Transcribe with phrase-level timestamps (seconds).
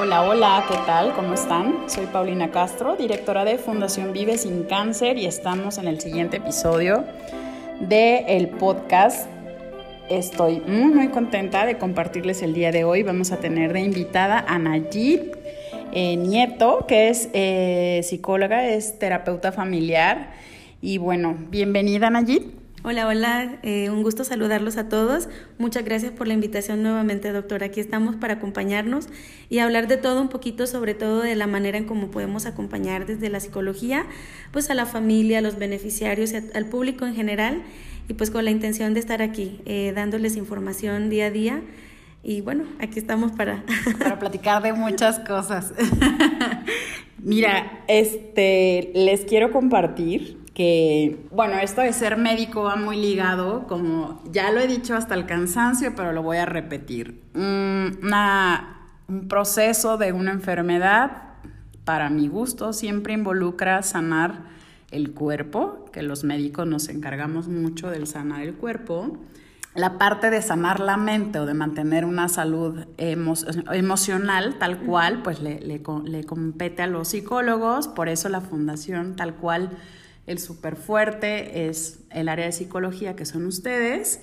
[0.00, 1.12] Hola, hola, ¿qué tal?
[1.14, 1.90] ¿Cómo están?
[1.90, 7.04] Soy Paulina Castro, directora de Fundación Vive Sin Cáncer y estamos en el siguiente episodio
[7.80, 9.28] del el podcast.
[10.08, 13.02] Estoy muy, muy contenta de compartirles el día de hoy.
[13.02, 15.36] Vamos a tener de invitada a Nayib
[15.90, 20.30] eh, Nieto, que es eh, psicóloga, es terapeuta familiar.
[20.80, 22.57] Y bueno, bienvenida Nayib.
[22.84, 25.28] Hola, hola, eh, un gusto saludarlos a todos.
[25.58, 27.66] Muchas gracias por la invitación nuevamente, doctora.
[27.66, 29.08] Aquí estamos para acompañarnos
[29.50, 33.04] y hablar de todo un poquito, sobre todo de la manera en cómo podemos acompañar
[33.04, 34.06] desde la psicología,
[34.52, 37.62] pues a la familia, a los beneficiarios, al público en general,
[38.08, 41.62] y pues con la intención de estar aquí, eh, dándoles información día a día.
[42.22, 43.64] Y bueno, aquí estamos para...
[43.98, 45.74] para platicar de muchas cosas.
[47.18, 54.20] Mira, este, les quiero compartir que, bueno, esto de ser médico va muy ligado, como
[54.32, 57.22] ya lo he dicho hasta el cansancio, pero lo voy a repetir.
[57.32, 61.36] un proceso de una enfermedad,
[61.84, 64.46] para mi gusto, siempre involucra sanar
[64.90, 69.16] el cuerpo, que los médicos nos encargamos mucho del sanar el cuerpo.
[69.76, 75.40] La parte de sanar la mente o de mantener una salud emocional tal cual, pues
[75.40, 79.70] le, le, le compete a los psicólogos, por eso la fundación tal cual
[80.28, 84.20] el súper fuerte es el área de psicología, que son ustedes.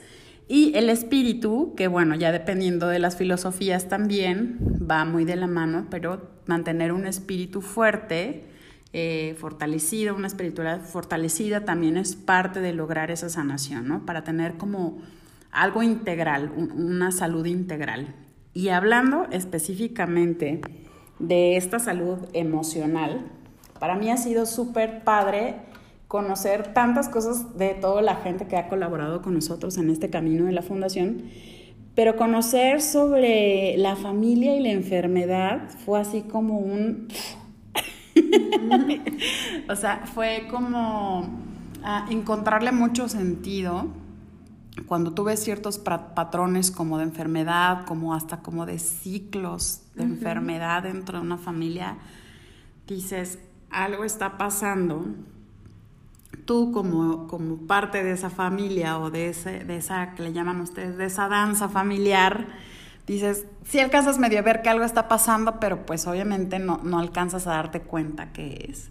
[0.48, 5.48] Y el espíritu, que bueno, ya dependiendo de las filosofías también, va muy de la
[5.48, 8.45] mano, pero mantener un espíritu fuerte,
[8.94, 14.06] eh, fortalecido, una espiritualidad fortalecida también es parte de lograr esa sanación, ¿no?
[14.06, 15.02] Para tener como
[15.52, 18.14] algo integral, una salud integral.
[18.53, 20.61] Y hablando específicamente
[21.17, 23.26] de esta salud emocional,
[23.80, 25.56] para mí ha sido súper padre
[26.16, 30.45] conocer tantas cosas de toda la gente que ha colaborado con nosotros en este camino
[30.45, 31.23] de la fundación,
[31.94, 37.09] pero conocer sobre la familia y la enfermedad fue así como un...
[39.69, 41.27] o sea, fue como
[41.83, 43.89] ah, encontrarle mucho sentido
[44.87, 50.83] cuando tú ves ciertos patrones como de enfermedad, como hasta como de ciclos de enfermedad
[50.83, 51.97] dentro de una familia,
[52.87, 53.37] dices,
[53.70, 55.08] algo está pasando
[56.35, 60.61] tú como, como parte de esa familia o de, ese, de esa que le llaman
[60.61, 62.47] ustedes, de esa danza familiar,
[63.07, 66.99] dices, sí alcanzas medio a ver que algo está pasando, pero pues obviamente no, no
[66.99, 68.89] alcanzas a darte cuenta qué es.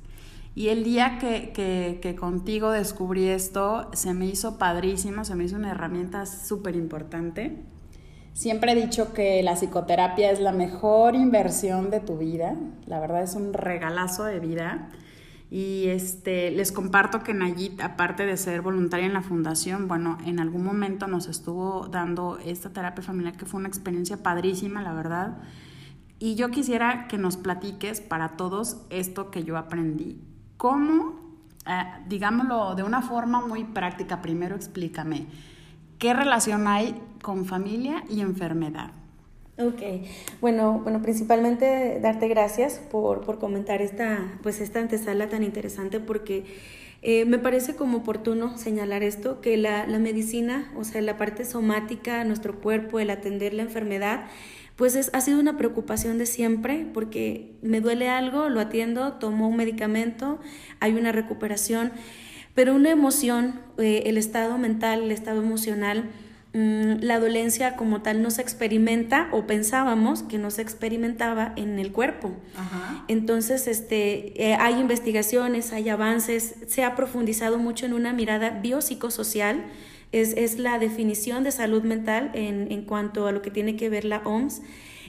[0.54, 5.44] Y el día que, que, que, contigo descubrí esto, se me hizo padrísimo, se me
[5.44, 7.58] hizo una herramienta súper importante.
[8.34, 12.54] Siempre he dicho que la psicoterapia es la mejor inversión de tu vida,
[12.86, 14.90] la verdad es un regalazo de vida
[15.54, 20.40] y este, les comparto que Nayit, aparte de ser voluntaria en la fundación, bueno, en
[20.40, 25.38] algún momento nos estuvo dando esta terapia familiar que fue una experiencia padrísima, la verdad.
[26.18, 30.20] Y yo quisiera que nos platiques para todos esto que yo aprendí.
[30.56, 31.20] ¿Cómo,
[31.68, 35.28] eh, digámoslo de una forma muy práctica, primero explícame,
[36.00, 39.03] qué relación hay con familia y enfermedad?
[39.56, 39.82] Ok,
[40.40, 46.42] bueno, bueno, principalmente darte gracias por, por comentar esta, pues esta antesala tan interesante porque
[47.02, 51.44] eh, me parece como oportuno señalar esto, que la, la, medicina, o sea, la parte
[51.44, 54.24] somática, nuestro cuerpo, el atender la enfermedad,
[54.74, 59.48] pues es, ha sido una preocupación de siempre porque me duele algo, lo atiendo, tomo
[59.48, 60.40] un medicamento,
[60.80, 61.92] hay una recuperación,
[62.54, 66.10] pero una emoción, eh, el estado mental, el estado emocional,
[66.54, 71.90] la dolencia como tal no se experimenta o pensábamos que no se experimentaba en el
[71.90, 72.30] cuerpo.
[73.08, 79.64] Entonces, este, eh, hay investigaciones, hay avances, se ha profundizado mucho en una mirada biopsicosocial,
[80.12, 83.88] es, es la definición de salud mental en, en cuanto a lo que tiene que
[83.88, 84.62] ver la OMS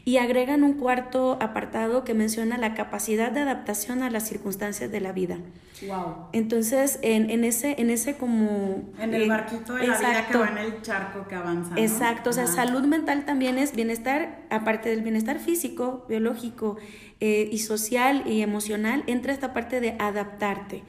[0.08, 5.02] y agregan un cuarto apartado que menciona la capacidad de adaptación a las circunstancias de
[5.02, 5.40] la vida.
[5.88, 6.28] Wow.
[6.32, 8.84] Entonces, en, en ese, en ese como...
[9.00, 11.74] En el barquito de la vida que va en el charco que avanza.
[11.76, 16.78] Exacto, o sea, salud mental también es bienestar, aparte del bienestar físico, biológico
[17.20, 20.84] eh, y social y emocional, entra esta parte de adaptarte.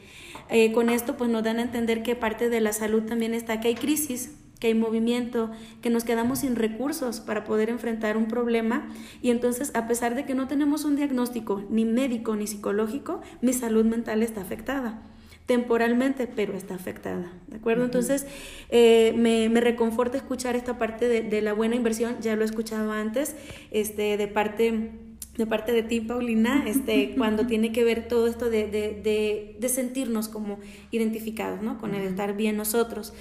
[0.50, 3.61] Eh, con esto pues nos dan a entender que parte de la salud también está
[3.61, 5.50] que hay crisis, que hay movimiento,
[5.82, 8.88] que nos quedamos sin recursos para poder enfrentar un problema
[9.23, 13.53] y entonces a pesar de que no tenemos un diagnóstico ni médico ni psicológico, mi
[13.53, 15.03] salud mental está afectada
[15.47, 17.85] temporalmente, pero está afectada, ¿de acuerdo?
[17.85, 18.26] Entonces,
[18.69, 22.91] eh, me, me, reconforta escuchar esta parte de, la buena inversión, ya lo he escuchado
[22.91, 23.37] antes,
[23.70, 24.91] este, de parte
[25.37, 29.69] de parte de ti, Paulina, este, cuando tiene que ver todo esto de, de, de
[29.69, 30.59] sentirnos como
[30.91, 31.79] identificados, ¿no?
[31.79, 33.12] Con el estar bien nosotros.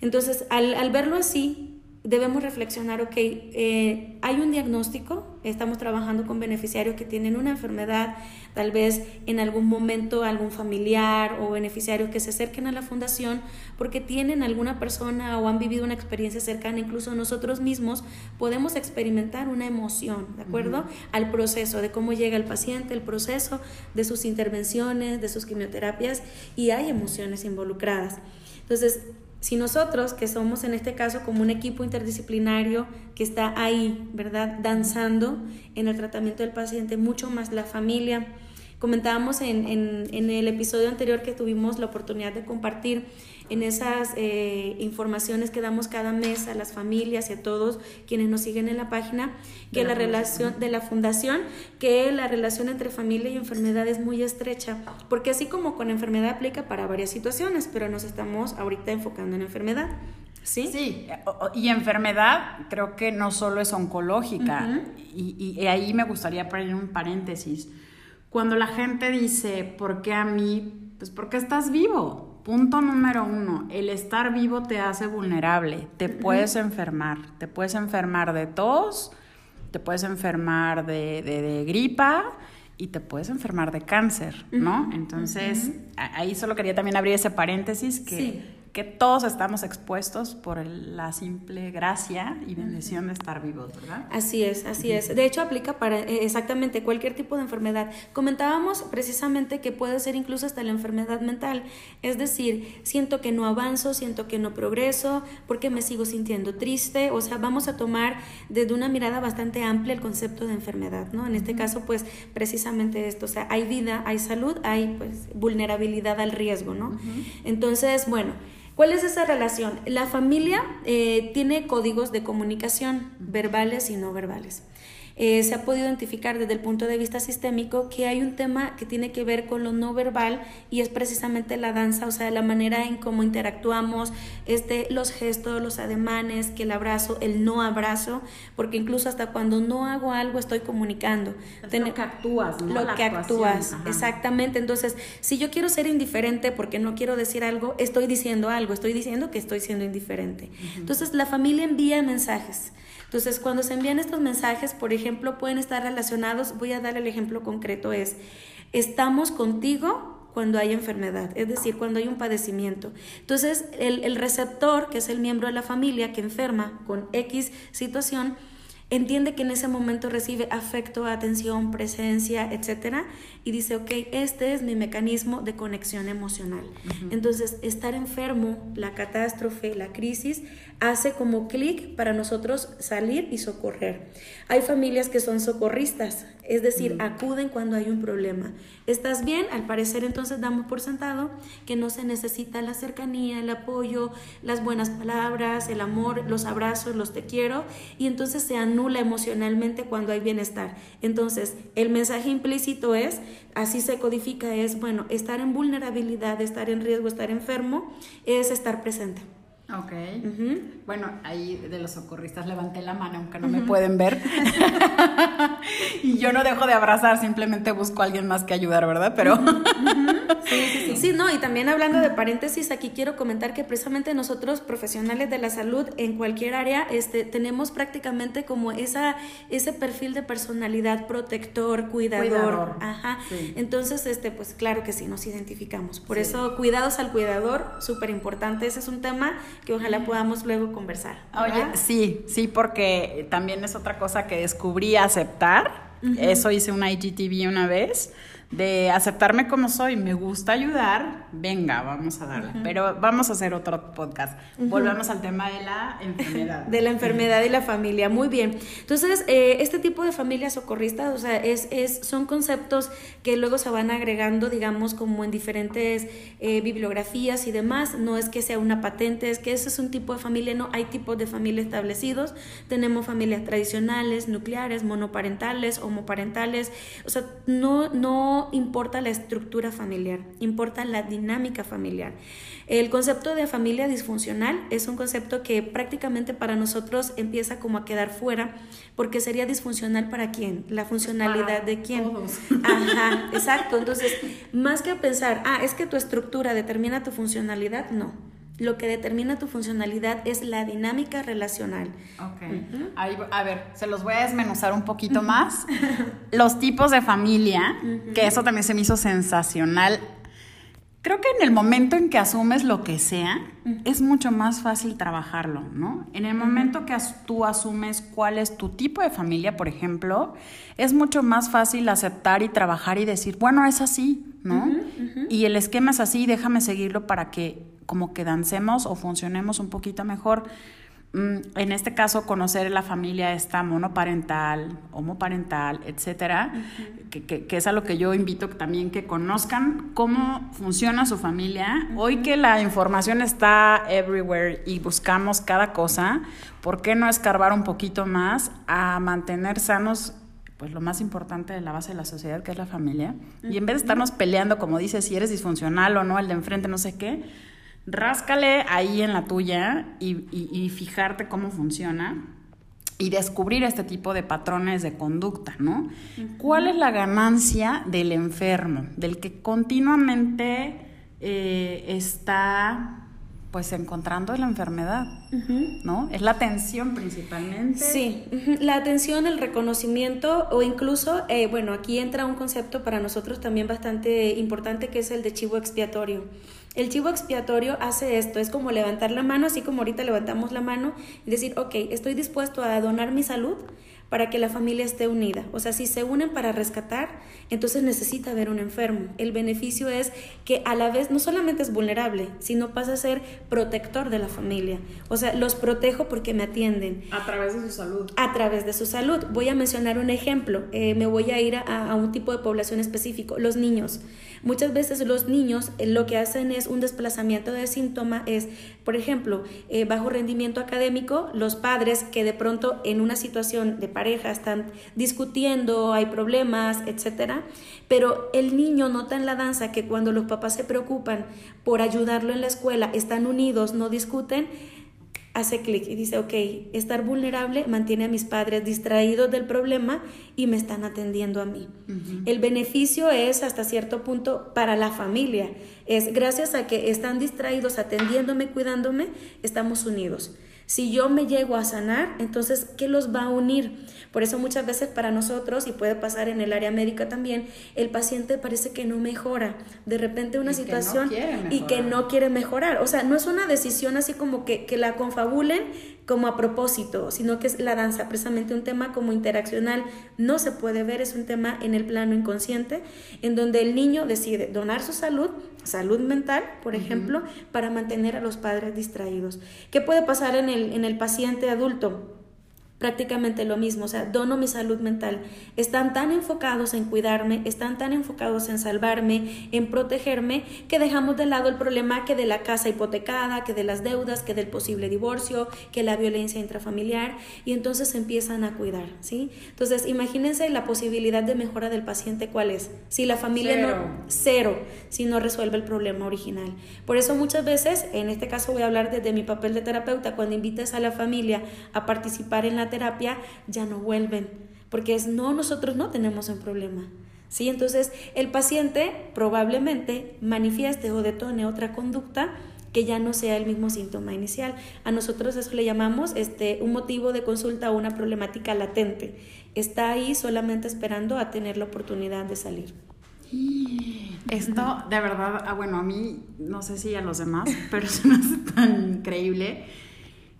[0.00, 6.96] Entonces, al, verlo así, debemos reflexionar, ok, eh, hay un diagnóstico, estamos trabajando con beneficiarios
[6.96, 8.16] que tienen una enfermedad,
[8.54, 13.42] tal vez en algún momento algún familiar o beneficiarios que se acerquen a la fundación
[13.76, 18.02] porque tienen alguna persona o han vivido una experiencia cercana, incluso nosotros mismos
[18.38, 20.86] podemos experimentar una emoción, ¿de acuerdo?
[21.12, 23.60] Al proceso de cómo llega el paciente, el proceso
[23.92, 26.22] de sus intervenciones, de sus quimioterapias
[26.56, 28.18] y hay emociones involucradas.
[28.62, 29.00] Entonces,
[29.40, 34.58] si nosotros, que somos en este caso como un equipo interdisciplinario que está ahí, ¿verdad?
[34.62, 35.38] Danzando
[35.74, 38.26] en el tratamiento del paciente, mucho más la familia.
[38.78, 43.06] Comentábamos en, en el episodio anterior que tuvimos la oportunidad de compartir
[43.50, 48.28] en esas eh, informaciones que damos cada mes a las familias y a todos quienes
[48.28, 49.32] nos siguen en la página,
[49.72, 51.40] que la, relación de la fundación,
[51.80, 56.30] que la relación entre familia y enfermedad es muy estrecha, porque así como con enfermedad
[56.30, 59.88] aplica para varias situaciones, pero nos estamos ahorita enfocando en enfermedad.
[60.42, 60.68] ¿Sí?
[60.72, 61.06] Sí,
[61.54, 64.80] y enfermedad creo que no solo es oncológica,
[65.12, 67.68] y, y ahí me gustaría poner un paréntesis.
[68.30, 70.92] Cuando la gente dice, ¿por qué a mí?
[70.98, 76.56] Pues porque estás vivo Punto número uno, el estar vivo te hace vulnerable, te puedes
[76.56, 79.12] enfermar, te puedes enfermar de tos,
[79.70, 82.24] te puedes enfermar de, gripa
[82.76, 84.90] y te puedes enfermar de cáncer, ¿no?
[84.92, 91.12] Entonces, ahí solo quería también abrir ese paréntesis que que todos estamos expuestos por la
[91.12, 94.06] simple gracia y bendición de estar vivos, ¿verdad?
[94.12, 95.14] Así es, así es.
[95.14, 97.90] De hecho, aplica para eh, exactamente cualquier tipo de enfermedad.
[98.12, 101.64] Comentábamos precisamente que puede ser incluso hasta la enfermedad mental.
[102.02, 107.10] Es decir, siento que no avanzo, siento que no progreso, porque me sigo sintiendo triste.
[107.10, 108.18] O sea, vamos a tomar
[108.48, 111.26] desde una mirada bastante amplia el concepto de enfermedad, ¿no?
[111.26, 113.26] En este caso, pues precisamente esto.
[113.26, 116.96] O sea, hay vida, hay salud, hay pues vulnerabilidad al riesgo, ¿no?
[117.44, 118.32] Entonces, bueno.
[118.80, 119.78] ¿Cuál es esa relación?
[119.84, 124.62] La familia eh, tiene códigos de comunicación verbales y no verbales.
[125.22, 128.74] Eh, se ha podido identificar desde el punto de vista sistémico que hay un tema
[128.76, 130.40] que tiene que ver con lo no verbal
[130.70, 134.14] y es precisamente la danza, o sea, la manera en cómo interactuamos,
[134.46, 138.22] este, los gestos, los ademanes, que el abrazo, el no abrazo,
[138.56, 141.34] porque incluso hasta cuando no hago algo estoy comunicando.
[141.70, 142.82] lo que actúas, ¿no?
[142.82, 144.58] Lo que actúas, exactamente.
[144.58, 148.94] Entonces, si yo quiero ser indiferente porque no quiero decir algo, estoy diciendo algo, estoy
[148.94, 150.48] diciendo que estoy siendo indiferente.
[150.78, 152.72] Entonces, la familia envía mensajes.
[153.10, 157.08] Entonces, cuando se envían estos mensajes, por ejemplo, pueden estar relacionados, voy a dar el
[157.08, 158.14] ejemplo concreto, es,
[158.72, 162.92] estamos contigo cuando hay enfermedad, es decir, cuando hay un padecimiento.
[163.18, 167.50] Entonces, el, el receptor, que es el miembro de la familia que enferma con X
[167.72, 168.36] situación,
[168.90, 173.06] entiende que en ese momento recibe afecto, atención, presencia, etcétera,
[173.44, 176.64] y dice, ok, este es mi mecanismo de conexión emocional.
[177.10, 180.42] Entonces, estar enfermo, la catástrofe, la crisis,
[180.80, 184.08] hace como clic para nosotros salir y socorrer.
[184.48, 188.52] Hay familias que son socorristas, es decir, acuden cuando hay un problema.
[188.86, 189.46] ¿Estás bien?
[189.52, 191.30] Al parecer entonces damos por sentado
[191.64, 194.10] que no se necesita la cercanía, el apoyo,
[194.42, 197.64] las buenas palabras, el amor, los abrazos, los te quiero,
[197.98, 200.76] y entonces se anula emocionalmente cuando hay bienestar.
[201.02, 203.20] Entonces, el mensaje implícito es,
[203.54, 207.92] así se codifica, es, bueno, estar en vulnerabilidad, estar en riesgo, estar enfermo,
[208.26, 209.22] es estar presente.
[209.78, 209.92] Ok.
[210.86, 214.20] Bueno, ahí de los socorristas levanté la mano, aunque no me pueden ver.
[216.02, 219.14] y yo no dejo de abrazar, simplemente busco a alguien más que ayudar, ¿verdad?
[219.14, 219.36] Pero.
[220.44, 220.96] sí, sí, sí.
[220.96, 225.38] sí, no, y también hablando de paréntesis, aquí quiero comentar que precisamente nosotros, profesionales de
[225.38, 229.16] la salud, en cualquier área, este, tenemos prácticamente como esa,
[229.48, 232.76] ese perfil de personalidad protector, cuidador.
[232.80, 233.18] Ajá.
[233.56, 236.00] Entonces, este, pues claro que sí, nos identificamos.
[236.00, 238.66] Por eso, cuidados al cuidador, súper importante.
[238.66, 241.18] Ese es un tema que ojalá podamos luego conversar.
[241.34, 245.90] Oye, sí, sí, porque también es otra cosa que descubrí aceptar.
[246.18, 248.12] Eso hice una IGTV una vez
[248.50, 252.50] de aceptarme como soy, me gusta ayudar, venga, vamos a darle.
[252.64, 254.36] Pero vamos a hacer otro podcast.
[254.58, 256.62] Volvemos al tema de la enfermedad.
[256.66, 258.58] de la enfermedad y la familia, muy bien.
[258.80, 262.90] Entonces, eh, este tipo de familias socorristas, o sea, es, es, son conceptos
[263.22, 266.08] que luego se van agregando, digamos, como en diferentes
[266.40, 267.94] eh, bibliografías y demás.
[267.94, 270.70] No es que sea una patente, es que ese es un tipo de familia, no,
[270.72, 272.34] hay tipos de familia establecidos.
[272.68, 276.72] Tenemos familias tradicionales, nucleares, monoparentales, homoparentales.
[277.06, 282.12] O sea, no, no importa la estructura familiar, importa la dinámica familiar.
[282.66, 287.84] El concepto de familia disfuncional es un concepto que prácticamente para nosotros empieza como a
[287.84, 288.54] quedar fuera,
[288.96, 292.04] porque sería disfuncional para quién, la funcionalidad de quién.
[292.64, 293.76] Ajá, exacto.
[293.76, 294.12] Entonces,
[294.52, 298.30] más que pensar, ah, es que tu estructura determina tu funcionalidad, no
[298.60, 301.88] lo que determina tu funcionalidad es la dinámica relacional.
[302.18, 302.42] Ok.
[302.94, 305.66] a ver, se los voy a desmenuzar un poquito más.
[306.30, 307.76] Los tipos de familia,
[308.14, 309.98] que eso también se me hizo sensacional.
[311.00, 313.38] Creo que en el momento en que asumes lo que sea,
[313.86, 316.06] es mucho más fácil trabajarlo, ¿no?
[316.12, 320.34] En el momento que tú asumes cuál es tu tipo de familia, por ejemplo,
[320.76, 324.70] es mucho más fácil aceptar y trabajar y decir, bueno, es así, ¿no?
[325.30, 329.68] Y el esquema es así, déjame seguirlo para que como que dancemos o funcionemos un
[329.68, 330.44] poquito mejor.
[331.12, 336.52] Mm, en este caso, conocer la familia esta monoparental, homoparental, etcétera,
[337.10, 341.88] que, es a lo que yo invito también que conozcan cómo funciona su familia.
[341.96, 346.20] Hoy que la información está everywhere y buscamos cada cosa,
[346.60, 350.14] ¿por qué no escarbar un poquito más a mantener sanos
[350.58, 353.14] pues lo más importante de la base de la sociedad, que es la familia.
[353.42, 356.34] Y en vez de estarnos peleando, como dices, si eres disfuncional o no, el de
[356.34, 357.24] enfrente, no sé qué,
[357.86, 362.24] ráscale ahí en la tuya y, fijarte cómo funciona
[362.98, 365.88] y descubrir este tipo de patrones de conducta, ¿no?
[366.38, 370.76] ¿Cuál es la ganancia del enfermo, del que continuamente
[371.20, 373.00] eh, está
[373.50, 375.06] pues encontrando la enfermedad,
[375.82, 376.08] ¿no?
[376.12, 377.80] Es la atención principalmente.
[377.80, 378.24] Sí,
[378.60, 383.66] la atención, el reconocimiento o incluso, eh, bueno, aquí entra un concepto para nosotros también
[383.66, 386.26] bastante importante que es el de chivo expiatorio.
[386.76, 390.60] El chivo expiatorio hace esto, es como levantar la mano, así como ahorita levantamos la
[390.60, 390.92] mano
[391.26, 393.56] y decir, ok, estoy dispuesto a donar mi salud
[394.08, 395.46] para que la familia esté unida.
[395.52, 397.08] O sea, si se unen para rescatar,
[397.48, 399.08] entonces necesita haber un enfermo.
[399.18, 400.12] El beneficio es
[400.44, 404.28] que a la vez no solamente es vulnerable, sino pasa a ser protector de la
[404.28, 404.78] familia.
[405.08, 407.04] O sea, los protejo porque me atienden.
[407.12, 408.10] A través de su salud.
[408.16, 409.24] A través de su salud.
[409.32, 410.64] Voy a mencionar un ejemplo.
[410.72, 414.00] Eh, me voy a ir a, a un tipo de población específico, los niños.
[414.42, 418.48] Muchas veces los niños eh, lo que hacen es un desplazamiento de síntoma, es,
[418.84, 423.88] por ejemplo, eh, bajo rendimiento académico, los padres que de pronto en una situación de
[423.88, 427.42] pareja están discutiendo, hay problemas, etcétera,
[427.88, 431.26] pero el niño nota en la danza que cuando los papás se preocupan
[431.62, 434.46] por ayudarlo en la escuela, están unidos, no discuten,
[435.32, 436.32] hace clic y dice, ok,
[436.72, 440.02] estar vulnerable mantiene a mis padres distraídos del problema
[440.36, 441.68] y me están atendiendo a mí.
[442.26, 445.50] El beneficio es hasta cierto punto para la familia.
[445.86, 449.08] Es gracias a que están distraídos atendiéndome, cuidándome,
[449.42, 450.34] estamos unidos.
[450.70, 453.88] Si yo me llego a sanar, entonces, ¿qué los va a unir?
[454.12, 457.90] Por eso muchas veces para nosotros, y puede pasar en el área médica también, el
[457.90, 459.56] paciente parece que no mejora.
[459.84, 461.10] De repente una situación
[461.50, 462.80] y que no quiere mejorar.
[462.82, 465.72] O sea, no es una decisión así como que, que la confabulen
[466.06, 469.84] como a propósito, sino que es la danza, precisamente un tema como interaccional,
[470.18, 472.82] no se puede ver, es un tema en el plano inconsciente,
[473.22, 475.30] en donde el niño decide donar su salud,
[475.64, 479.40] salud mental, por ejemplo, para mantener a los padres distraídos.
[479.70, 482.19] ¿Qué puede pasar en el, en el paciente adulto?
[482.80, 485.20] Prácticamente lo mismo, o sea, dono mi salud mental.
[485.56, 491.26] Están tan enfocados en cuidarme, están tan enfocados en salvarme, en protegerme, que dejamos de
[491.26, 494.88] lado el problema que de la casa hipotecada, que de las deudas, que del posible
[494.88, 499.30] divorcio, que la violencia intrafamiliar, y entonces empiezan a cuidar, ¿sí?
[499.50, 502.70] Entonces, imagínense la posibilidad de mejora del paciente, ¿cuál es?
[502.88, 503.76] Si la familia cero.
[503.76, 504.58] no, cero,
[504.88, 506.54] si no resuelve el problema original.
[506.86, 510.16] Por eso muchas veces, en este caso voy a hablar desde mi papel de terapeuta,
[510.16, 511.42] cuando invitas a la familia
[511.74, 514.28] a participar en la terapia, ya no vuelven,
[514.68, 516.88] porque es no, nosotros no tenemos un problema.
[517.28, 517.48] ¿Sí?
[517.48, 522.34] Entonces, el paciente probablemente manifieste o detone otra conducta
[522.72, 524.54] que ya no sea el mismo síntoma inicial.
[524.84, 529.18] A nosotros eso le llamamos este, un motivo de consulta o una problemática latente.
[529.54, 532.74] Está ahí solamente esperando a tener la oportunidad de salir.
[534.28, 538.06] Esto, de verdad, ah, bueno, a mí, no sé si a los demás, pero se
[538.06, 539.64] me hace tan increíble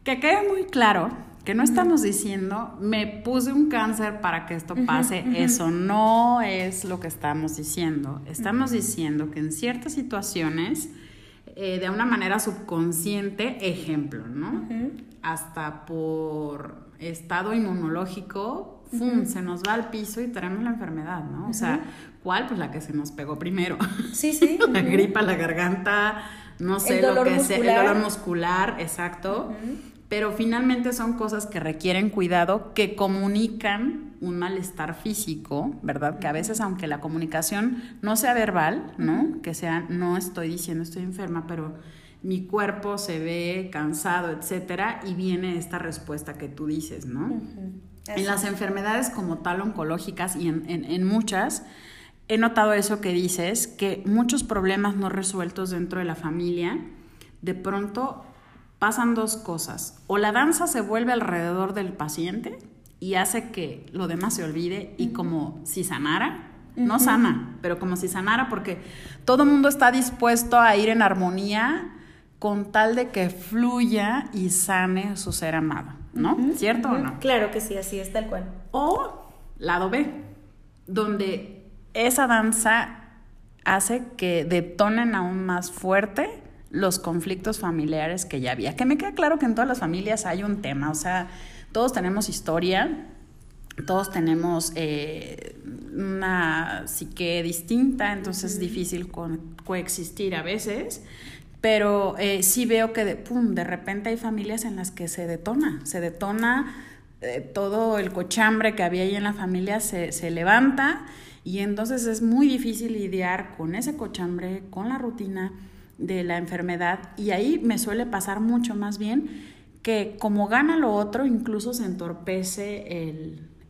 [0.05, 1.11] que quede muy claro
[1.45, 6.85] que no estamos diciendo, me puse un cáncer para que esto pase, eso no es
[6.85, 8.21] lo que estamos diciendo.
[8.27, 10.91] Estamos diciendo que en ciertas situaciones,
[11.57, 14.69] eh, de una manera subconsciente, ejemplo, ¿no?
[15.23, 19.25] Hasta por estado inmunológico, ¡fum!
[19.25, 21.49] se nos va al piso y tenemos la enfermedad, ¿no?
[21.49, 21.85] O sea,
[22.23, 22.49] ¿cuál?
[22.49, 23.79] Pues la que se nos pegó primero.
[24.13, 24.59] Sí, sí.
[24.71, 26.23] la gripa, la garganta,
[26.59, 29.55] no sé, lo que sea, el dolor muscular, exacto
[30.11, 36.19] pero finalmente son cosas que requieren cuidado, que comunican un malestar físico, ¿verdad?
[36.19, 39.40] Que a veces, aunque la comunicación no sea verbal, ¿no?
[39.40, 41.76] Que sea, no estoy diciendo estoy enferma, pero
[42.25, 47.40] mi cuerpo se ve cansado, etcétera, y viene esta respuesta que tú dices, ¿no?
[48.09, 51.62] En las enfermedades como tal oncológicas y en, en muchas,
[52.26, 56.81] he notado eso que dices, que muchos problemas no resueltos dentro de la familia,
[57.43, 58.25] de pronto
[58.81, 60.03] pasan dos cosas.
[60.09, 62.59] O la danza se vuelve alrededor del paciente
[62.99, 67.95] y hace que lo demás se olvide y como si sanara, no sana, pero como
[67.95, 68.81] si sanara porque
[69.25, 71.95] todo el mundo está dispuesto a ir en armonía
[72.39, 76.39] con tal de que fluya y sane su ser amado, ¿no?
[76.57, 77.21] ¿Cierto o no?
[77.21, 78.51] Claro que sí, así es tal cual.
[78.71, 80.11] O lado B,
[80.87, 82.97] donde esa danza
[83.67, 88.77] hace que detonen aún más fuerte los conflictos familiares que ya había.
[88.77, 91.29] Que me queda claro que en todas las familias hay un tema, o sea,
[91.73, 93.07] todos tenemos historia,
[93.87, 95.57] todos tenemos eh,
[95.95, 99.11] una psique distinta, entonces es difícil
[99.65, 101.03] coexistir a veces,
[101.61, 105.27] pero eh, sí veo que de, pum, de repente hay familias en las que se
[105.27, 106.75] detona, se detona
[107.21, 111.07] eh, todo el cochambre que había ahí en la familia, se, se levanta
[111.45, 115.53] y entonces es muy difícil lidiar con ese cochambre, con la rutina
[116.00, 119.50] de la enfermedad y ahí me suele pasar mucho más bien
[119.83, 123.09] que como gana lo otro, incluso se entorpece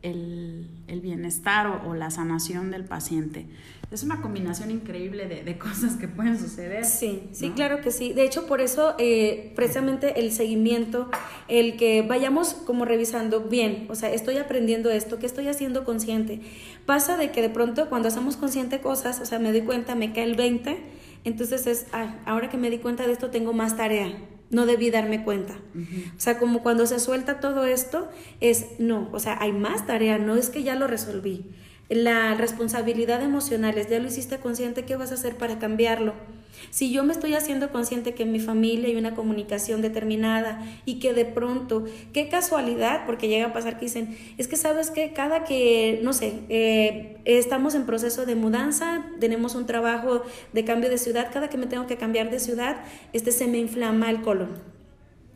[0.03, 0.67] el,
[1.03, 3.47] bienestar o, la sanación del paciente.
[3.91, 6.85] Es una combinación increíble de, cosas que pueden suceder.
[6.85, 8.13] Sí, sí, claro que sí.
[8.13, 11.11] De hecho, por eso eh, precisamente el seguimiento,
[11.49, 16.41] el que vayamos como revisando bien, o sea, estoy aprendiendo esto, ¿qué estoy haciendo consciente?
[16.87, 20.13] Pasa de que de pronto cuando hacemos consciente cosas, o sea, me doy cuenta, me
[20.13, 20.79] cae el 20,
[21.25, 21.87] entonces es,
[22.25, 24.13] ahora que me di cuenta de esto, tengo más tarea
[24.51, 25.55] no debí darme cuenta.
[26.17, 28.09] O sea, como cuando se suelta todo esto,
[28.41, 31.47] es no, o sea, hay más tarea, no es que ya lo resolví.
[31.89, 36.15] La responsabilidad emocional es, ya lo hiciste consciente, ¿qué vas a hacer para cambiarlo?
[36.71, 40.99] Si yo me estoy haciendo consciente que en mi familia hay una comunicación determinada y
[40.99, 45.13] que de pronto, qué casualidad, porque llega a pasar que dicen, es que sabes que
[45.13, 50.91] cada que, no sé, eh, estamos en proceso de mudanza, tenemos un trabajo de cambio
[50.91, 54.23] de ciudad, cada que me tengo que cambiar de ciudad, este se me inflama el
[54.23, 54.81] colon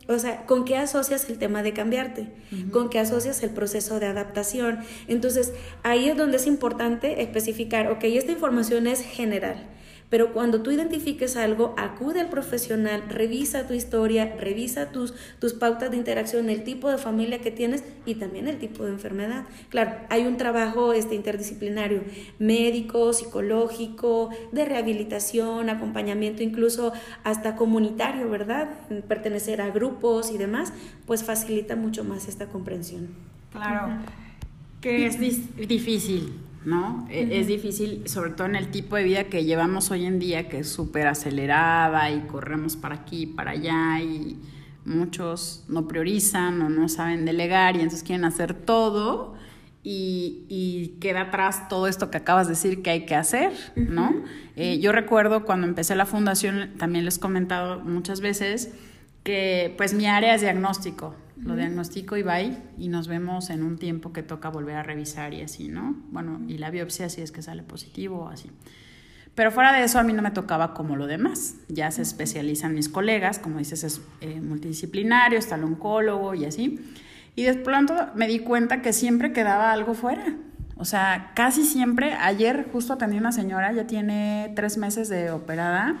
[0.07, 2.27] o sea, ¿con qué asocias el tema de cambiarte?
[2.71, 4.79] ¿Con qué asocias el proceso de adaptación?
[5.07, 9.67] Entonces, ahí es donde es importante especificar, ok, esta información es general.
[10.15, 15.91] Pero cuando tú identifiques algo, acude al profesional, revisa tu historia, revisa tus, tus pautas
[15.91, 19.43] de interacción, el tipo de familia que tienes y también el tipo de enfermedad.
[19.67, 22.01] Claro, hay un trabajo este, interdisciplinario,
[22.39, 26.93] médico, psicológico, de rehabilitación, acompañamiento, incluso
[27.25, 28.69] hasta comunitario, ¿verdad?
[29.09, 30.71] Pertenecer a grupos y demás,
[31.05, 33.09] pues facilita mucho más esta comprensión.
[33.51, 33.97] Claro,
[34.79, 36.31] que es difícil
[36.65, 37.07] ¿no?
[37.09, 40.49] E, es difícil, sobre todo en el tipo de vida que llevamos hoy en día,
[40.49, 44.37] que es súper acelerada y corremos para aquí, y para allá y
[44.83, 49.35] muchos no priorizan o no saben delegar y entonces quieren hacer todo
[49.87, 54.23] y, queda atrás todo esto que acabas de decir que hay que hacer, ¿no?
[54.55, 58.73] Eh, yo recuerdo cuando empecé la fundación, también les he comentado muchas veces,
[59.23, 63.77] que pues mi área es diagnóstico, lo diagnostico y bye, y nos vemos en un
[63.77, 65.95] tiempo que toca volver a revisar y así, ¿no?
[66.11, 68.51] Bueno, y la biopsia si es que sale positivo o así.
[69.35, 71.55] Pero fuera de eso a mí no me tocaba como lo demás.
[71.67, 76.79] Ya se especializan mis colegas, como dices, es eh, multidisciplinario, está el oncólogo y así.
[77.35, 80.35] Y de pronto me di cuenta que siempre quedaba algo fuera.
[80.77, 85.31] O sea, casi siempre, ayer justo atendí a una señora, ya tiene tres meses de
[85.31, 85.97] operada,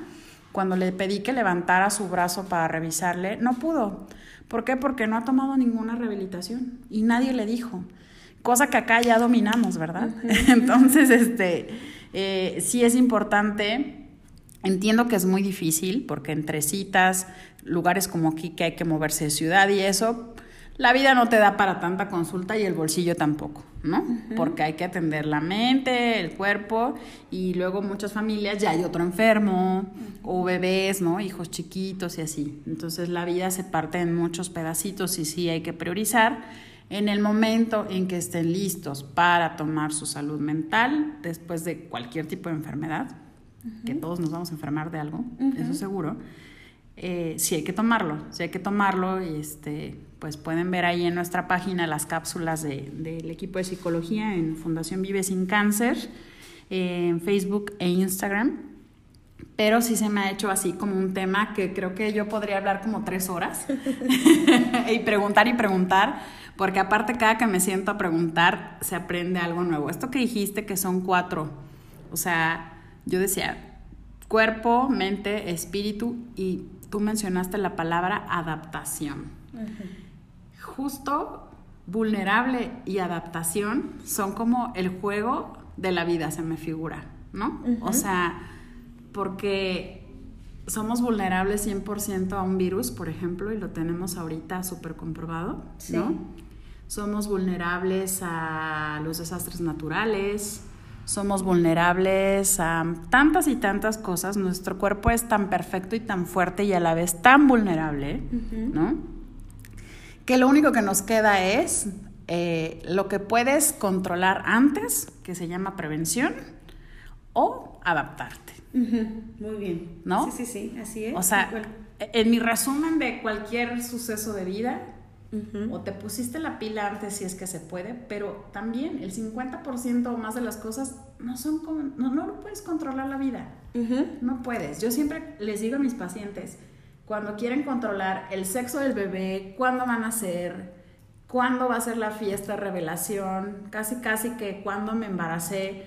[0.53, 4.07] cuando le pedí que levantara su brazo para revisarle, no pudo.
[4.47, 4.77] ¿Por qué?
[4.77, 7.83] Porque no ha tomado ninguna rehabilitación y nadie le dijo.
[8.41, 10.09] Cosa que acá ya dominamos, ¿verdad?
[10.47, 11.69] Entonces, este,
[12.13, 14.07] eh, sí es importante.
[14.63, 17.27] Entiendo que es muy difícil porque entre citas,
[17.63, 20.33] lugares como aquí que hay que moverse de ciudad y eso,
[20.77, 24.03] la vida no te da para tanta consulta y el bolsillo tampoco, ¿no?
[24.35, 26.95] Porque hay que atender la mente, el cuerpo
[27.31, 29.85] y luego muchas familias ya hay otro enfermo
[30.21, 31.21] o bebés, ¿no?
[31.21, 32.61] Hijos chiquitos y así.
[32.65, 36.43] Entonces la vida se parte en muchos pedacitos y sí hay que priorizar
[36.89, 42.27] en el momento en que estén listos para tomar su salud mental después de cualquier
[42.27, 43.15] tipo de enfermedad,
[43.85, 45.23] que todos nos vamos a enfermar de algo,
[45.57, 46.17] eso seguro.
[46.97, 51.05] Eh, sí hay que tomarlo, sí hay que tomarlo y este, pues pueden ver ahí
[51.05, 55.97] en nuestra página las cápsulas del equipo de psicología en Fundación Vive Sin Cáncer,
[56.69, 58.57] en Facebook e Instagram.
[59.55, 62.57] Pero sí se me ha hecho así como un tema que creo que yo podría
[62.57, 63.65] hablar como tres horas
[64.91, 66.21] y preguntar y preguntar,
[66.57, 69.89] porque aparte cada que me siento a preguntar se aprende algo nuevo.
[69.89, 71.51] Esto que dijiste que son cuatro,
[72.11, 72.73] o sea,
[73.05, 73.79] yo decía
[74.27, 79.25] cuerpo, mente, espíritu y tú mencionaste la palabra adaptación
[80.75, 81.47] justo
[81.87, 87.61] vulnerable y adaptación son como el juego de la vida, se me figura, ¿no?
[87.81, 88.49] O sea,
[89.11, 90.05] porque
[90.67, 96.15] somos vulnerables 100% a un virus, por ejemplo, y lo tenemos ahorita súper comprobado, ¿no?
[96.87, 100.61] Somos vulnerables a los desastres naturales,
[101.05, 104.37] somos vulnerables a tantas y tantas cosas.
[104.37, 108.23] Nuestro cuerpo es tan perfecto y tan fuerte y a la vez tan vulnerable,
[108.73, 109.14] ¿no?
[110.25, 111.87] Que lo único que nos queda es
[112.27, 116.33] eh, lo que puedes controlar antes, que se llama prevención,
[117.33, 118.53] o adaptarte.
[118.73, 120.01] Muy bien.
[120.03, 120.31] ¿No?
[120.31, 121.15] Sí, sí, sí, así es.
[121.15, 121.51] O sea,
[121.99, 124.81] en mi resumen de cualquier suceso de vida,
[125.69, 130.07] o te pusiste la pila antes si es que se puede, pero también el 50%
[130.07, 133.49] o más de las cosas no son como, no, no lo puedes controlar la vida.
[134.21, 134.79] No puedes.
[134.79, 136.57] Yo siempre les digo a mis pacientes,
[137.05, 140.73] cuando quieren controlar el sexo del bebé, cuándo van a ser,
[141.27, 145.85] cuándo va a ser la fiesta revelación, casi casi que cuándo me embaracé.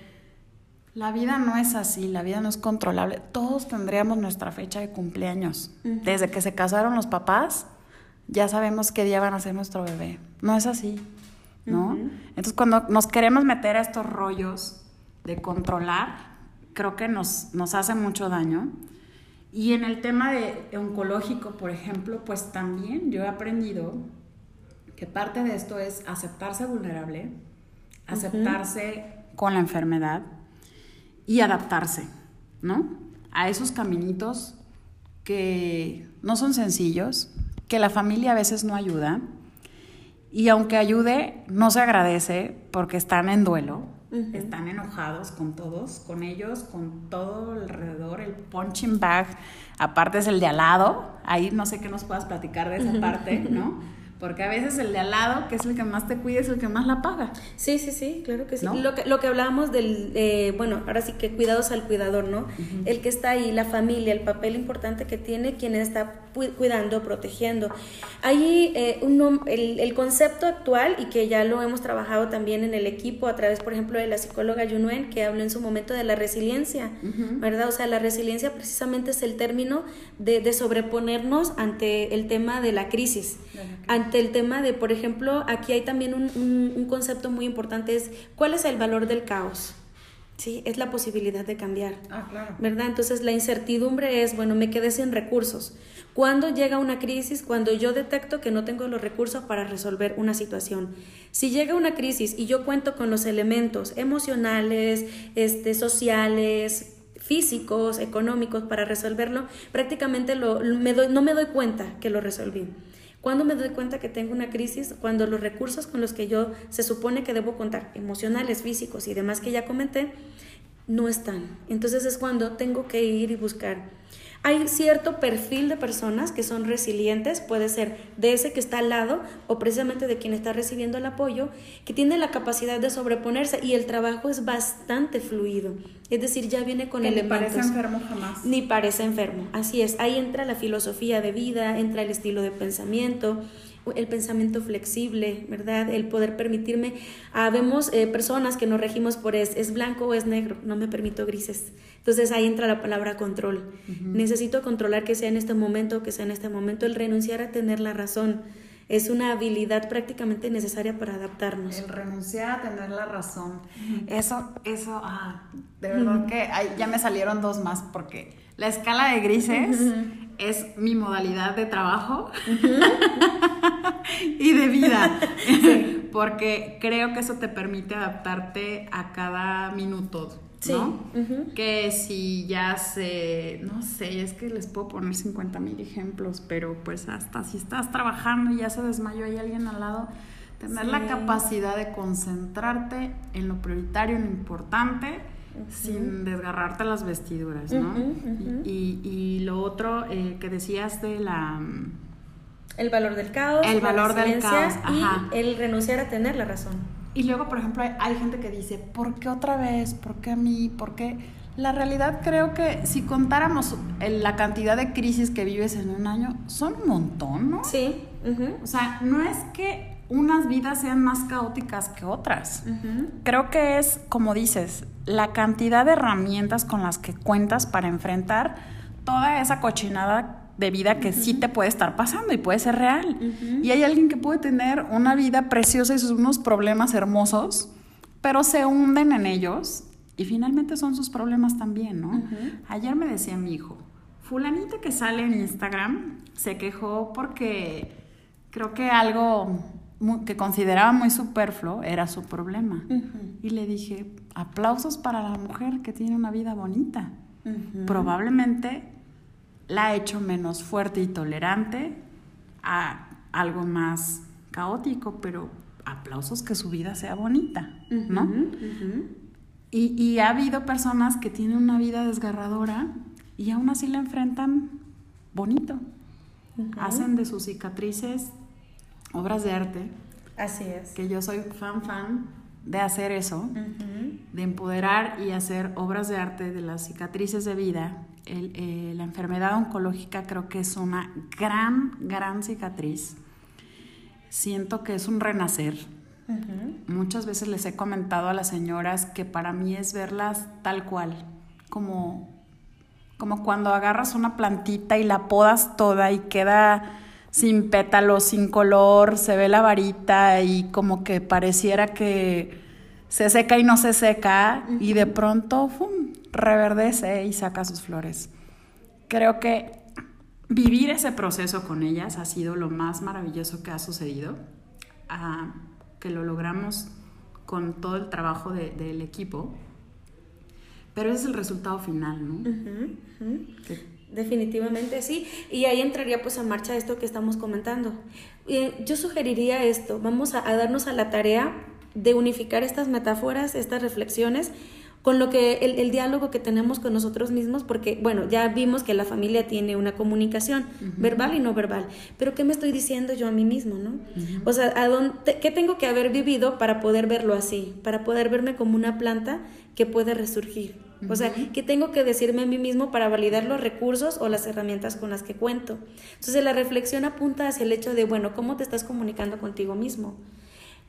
[0.93, 3.21] La vida no es así, la vida no es controlable.
[3.31, 5.71] Todos tendríamos nuestra fecha de cumpleaños.
[5.83, 7.67] Desde que se casaron los papás,
[8.27, 10.19] ya sabemos qué día van a ser nuestro bebé.
[10.41, 10.99] No es así,
[11.65, 11.97] ¿no?
[12.29, 14.81] Entonces, cuando nos queremos meter a estos rollos
[15.25, 16.15] de controlar,
[16.73, 18.69] creo que nos, nos hace mucho daño.
[19.51, 23.93] Y en el tema de oncológico, por ejemplo, pues también yo he aprendido
[24.95, 27.31] que parte de esto es aceptarse vulnerable,
[28.05, 30.21] aceptarse con la enfermedad
[31.25, 32.07] y adaptarse,
[32.61, 32.97] ¿no?
[33.31, 34.55] A esos caminitos
[35.23, 37.31] que no son sencillos,
[37.67, 39.21] que la familia a veces no ayuda
[40.31, 46.23] y aunque ayude, no se agradece porque están en duelo, están enojados con todos, con
[46.23, 49.27] ellos, con todo alrededor, el punching bag,
[49.77, 52.99] aparte es el de al lado, ahí no sé qué nos puedas platicar de esa
[52.99, 53.79] parte, ¿no?
[54.19, 56.49] Porque a veces el de al lado, que es el que más te cuida, es
[56.49, 57.31] el que más la paga.
[57.55, 58.65] Sí, sí, sí, claro que sí.
[58.65, 62.45] Lo, que, lo que hablábamos del, eh, bueno, ahora sí que cuidados al cuidador, ¿no?
[62.83, 66.11] El que está ahí, la familia, el papel importante que tiene quien está
[66.57, 67.69] cuidando, protegiendo.
[68.21, 68.99] Ahí eh,
[69.47, 73.35] el, el, concepto actual, y que ya lo hemos trabajado también en el equipo a
[73.35, 76.91] través, por ejemplo, de la psicóloga Yunuen, que habló en su momento de la resiliencia,
[77.01, 77.67] ¿verdad?
[77.67, 79.83] O sea, la resiliencia precisamente es el término
[80.17, 83.37] de, de sobreponernos ante el tema de la crisis,
[83.87, 88.53] ante el tema de, por ejemplo, aquí hay también un, concepto muy importante, es cuál
[88.53, 89.73] es el valor del caos.
[90.37, 91.95] Sí, es la posibilidad de cambiar.
[92.09, 92.55] Ah, claro.
[92.59, 92.85] ¿Verdad?
[92.87, 95.75] Entonces la incertidumbre es, bueno, me quedé sin recursos.
[96.13, 97.43] ¿Cuándo llega una crisis?
[97.43, 100.95] Cuando yo detecto que no tengo los recursos para resolver una situación.
[101.31, 108.63] Si llega una crisis y yo cuento con los elementos emocionales, este, sociales, físicos, económicos
[108.63, 112.67] para resolverlo, prácticamente lo, me no me doy cuenta que lo resolví.
[113.21, 114.95] ¿Cuándo me doy cuenta que tengo una crisis?
[114.99, 119.13] Cuando los recursos con los que yo se supone que debo contar, emocionales, físicos y
[119.13, 120.11] demás que ya comenté,
[120.87, 121.57] no están.
[121.67, 123.89] Entonces es cuando tengo que ir y buscar
[124.41, 128.89] hay cierto perfil de personas que son resilientes, puede ser de ese que está al
[128.89, 131.49] lado o precisamente de quien está recibiendo el apoyo,
[131.85, 135.73] que tiene la capacidad de sobreponerse y el trabajo es bastante fluido.
[136.09, 137.39] Es decir, ya viene con elementos.
[137.39, 138.45] Ni parece enfermo jamás.
[138.45, 139.99] Ni parece enfermo, así es.
[139.99, 143.43] Ahí entra la filosofía de vida, entra el estilo de pensamiento,
[143.95, 145.89] el pensamiento flexible, ¿verdad?
[145.89, 146.93] El poder permitirme.
[147.33, 150.75] Ah, vemos eh, personas que nos regimos por es, es blanco o es negro, no
[150.75, 151.71] me permito grises.
[151.97, 153.71] Entonces ahí entra la palabra control.
[154.01, 156.85] Necesito controlar que sea en este momento, que sea en este momento.
[156.85, 158.41] El renunciar a tener la razón
[158.89, 161.77] es una habilidad prácticamente necesaria para adaptarnos.
[161.77, 163.61] El renunciar a tener la razón.
[164.07, 165.43] Eso, eso, ah,
[165.79, 169.79] de verdad que ya me salieron dos más porque la escala de grises
[170.39, 172.31] es mi modalidad de trabajo
[174.39, 175.19] y de vida.
[176.11, 180.39] Porque creo que eso te permite adaptarte a cada minuto.
[180.67, 180.99] ¿no?
[181.55, 186.75] Que si ya se, no sé, es que les puedo poner 50 mil ejemplos, pero
[186.83, 190.09] pues hasta si estás trabajando y ya se desmayó hay alguien al lado,
[190.59, 195.21] tener la capacidad de concentrarte en lo prioritario, en lo importante,
[195.69, 197.93] sin desgarrarte las vestiduras, ¿no?
[198.63, 201.59] y, lo otro eh, que decías de la...
[202.77, 203.65] El valor del caos.
[203.65, 204.73] El valor del caos.
[204.91, 206.73] Y el renunciar a tener la razón.
[207.13, 209.93] Y luego, por ejemplo, hay, gente que dice, ¿por qué otra vez?
[209.93, 210.69] ¿Por qué a mí?
[210.69, 211.17] ¿Por qué?
[211.57, 216.37] La realidad creo que si contáramos la cantidad de crisis que vives en un año,
[216.47, 217.63] son un montón, ¿no?
[217.63, 218.03] Sí.
[218.63, 222.63] O sea, no es que unas vidas sean más caóticas que otras.
[223.23, 228.55] Creo que es, como dices, la cantidad de herramientas con las que cuentas para enfrentar
[229.03, 233.17] toda esa cochinada de vida que sí te puede estar pasando y puede ser real.
[233.63, 237.71] Y hay alguien que puede tener una vida preciosa y sus unos problemas hermosos,
[238.21, 239.85] pero se hunden en ellos
[240.17, 242.23] y finalmente son sus problemas también, ¿no?
[242.67, 243.77] Ayer me decía mi hijo,
[244.21, 247.95] fulanita que sale en Instagram se quejó porque
[248.49, 249.59] creo que algo
[250.25, 252.83] que consideraba muy superfluo era su problema.
[253.43, 257.11] Y le dije, aplausos para la mujer que tiene una vida bonita.
[257.85, 258.83] Probablemente
[259.67, 261.95] la ha hecho menos fuerte y tolerante
[262.63, 265.49] a algo más caótico, pero
[265.85, 268.29] aplausos que su vida sea bonita, ¿no?
[269.71, 272.87] Y, ha habido personas que tienen una vida desgarradora
[273.37, 274.69] y aún así la enfrentan
[275.33, 275.79] bonito.
[276.77, 278.31] Hacen de sus cicatrices
[279.13, 279.89] obras de arte.
[280.37, 280.91] Así es.
[280.91, 282.25] Que yo soy fan, fan
[282.65, 283.49] de hacer eso,
[284.33, 288.05] de empoderar y hacer obras de arte de las cicatrices de vida.
[288.25, 293.15] Eh, la enfermedad oncológica creo que es una gran, gran cicatriz.
[294.29, 295.75] Siento que es un renacer
[296.87, 301.25] Muchas veces les he comentado a las señoras que para mí es verlas tal cual,
[301.69, 302.29] como,
[303.17, 306.99] como cuando agarras una plantita y la podas toda y queda
[307.31, 312.59] sin pétalos, sin color, se ve la varita y como que pareciera que
[313.07, 315.69] se seca y no se seca y de pronto
[316.31, 318.29] reverdece y saca sus flores.
[319.07, 319.71] Creo que
[320.47, 324.37] vivir ese proceso con ellas ha sido lo más maravilloso que ha sucedido.
[325.07, 325.53] Ah,
[325.99, 326.87] que lo logramos
[327.45, 329.53] con todo el trabajo del equipo,
[330.93, 332.43] pero ese es el resultado final, ¿no?
[334.11, 337.93] Definitivamente sí, y ahí entraría pues a marcha esto que estamos comentando.
[338.47, 341.53] Eh, yo sugeriría esto, vamos a darnos a la tarea
[341.93, 344.51] de unificar estas metáforas, estas reflexiones
[345.01, 348.93] con lo que el, diálogo que tenemos con nosotros mismos, porque, bueno, ya vimos que
[348.93, 350.65] la familia tiene una comunicación
[350.97, 353.93] verbal y no verbal, pero ¿qué me estoy diciendo yo a mí mismo, no?
[354.43, 357.73] O sea, ¿a dónde, ¿qué tengo que haber vivido para poder verlo así?
[357.81, 359.39] Para poder verme como una planta
[359.75, 360.88] que puede resurgir.
[361.07, 364.45] O sea, ¿qué tengo que decirme a mí mismo para validar los recursos o las
[364.47, 365.77] herramientas con las que cuento?
[366.15, 370.17] Entonces, la reflexión apunta hacia el hecho de, bueno, ¿cómo te estás comunicando contigo mismo?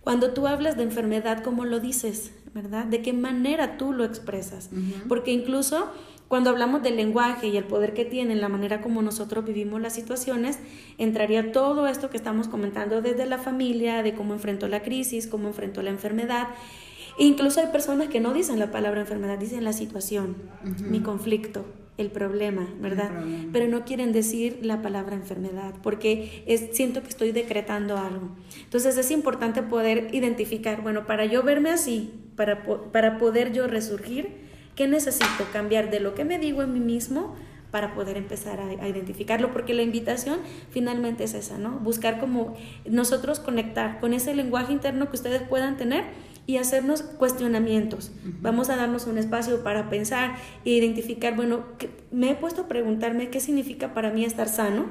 [0.03, 2.33] Cuando tú hablas de enfermedad, ¿cómo lo dices?
[2.55, 2.87] ¿Verdad?
[2.87, 4.71] ¿De qué manera tú lo expresas?
[5.09, 5.91] Porque incluso
[6.27, 9.95] cuando hablamos del lenguaje y el poder que tiene, la manera como nosotros vivimos las
[9.95, 10.59] situaciones,
[10.97, 15.49] entraría todo esto que estamos comentando desde la familia, de cómo enfrentó la crisis, cómo
[15.49, 16.49] enfrentó la enfermedad.
[17.19, 20.37] Incluso hay personas que no dicen la palabra enfermedad, dicen la situación,
[20.89, 21.65] mi conflicto,
[22.01, 23.11] el problema, ¿verdad?
[23.53, 28.31] Pero no quieren decir la palabra enfermedad porque es, siento que estoy decretando algo.
[28.63, 34.31] Entonces es importante poder identificar, bueno, para yo verme así, para, para poder yo resurgir,
[34.77, 37.37] ¿qué necesito cambiar de lo que me digo en mí mismo?
[37.71, 41.79] para poder empezar a, a, identificarlo, porque la invitación finalmente es esa, ¿no?
[41.79, 46.03] Buscar como nosotros conectar con ese lenguaje interno que ustedes puedan tener
[46.51, 48.11] y hacernos cuestionamientos.
[48.43, 50.35] Vamos a darnos un espacio para pensar
[50.65, 51.61] e identificar, bueno,
[52.11, 54.87] me he puesto a preguntarme qué significa para mí estar sano.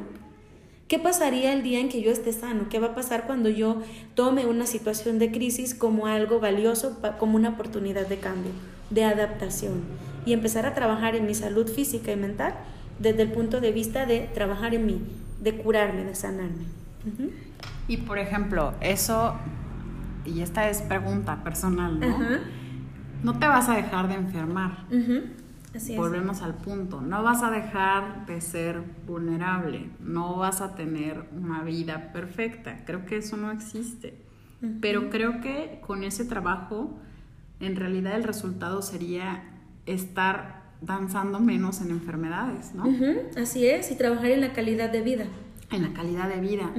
[0.88, 2.70] ¿Qué pasaría el día en que yo esté sano?
[2.70, 3.82] ¿Qué va a pasar cuando yo
[4.16, 8.54] tome una situación de crisis como algo valioso, como una oportunidad de cambio,
[8.90, 9.82] de adaptación?
[10.26, 12.54] Y empezar a trabajar en mi salud física y mental
[13.00, 15.02] desde el punto de vista de trabajar en mí,
[15.42, 16.64] de curarme, de sanarme.
[17.90, 19.36] Y por ejemplo, eso
[20.30, 22.18] y esta es pregunta personal, ¿no?
[23.24, 24.86] No te vas a dejar de enfermar.
[25.76, 27.02] Así Volvemos al punto.
[27.02, 29.90] No vas a dejar de ser vulnerable.
[30.00, 32.84] No vas a tener una vida perfecta.
[32.86, 34.18] Creo que eso no existe.
[34.82, 37.00] Pero creo que con ese trabajo,
[37.60, 39.44] en realidad el resultado sería
[39.86, 42.86] estar danzando menos en enfermedades, ¿no?
[43.38, 45.26] Así es, y trabajar en la calidad de vida
[45.72, 46.72] en la calidad de vida.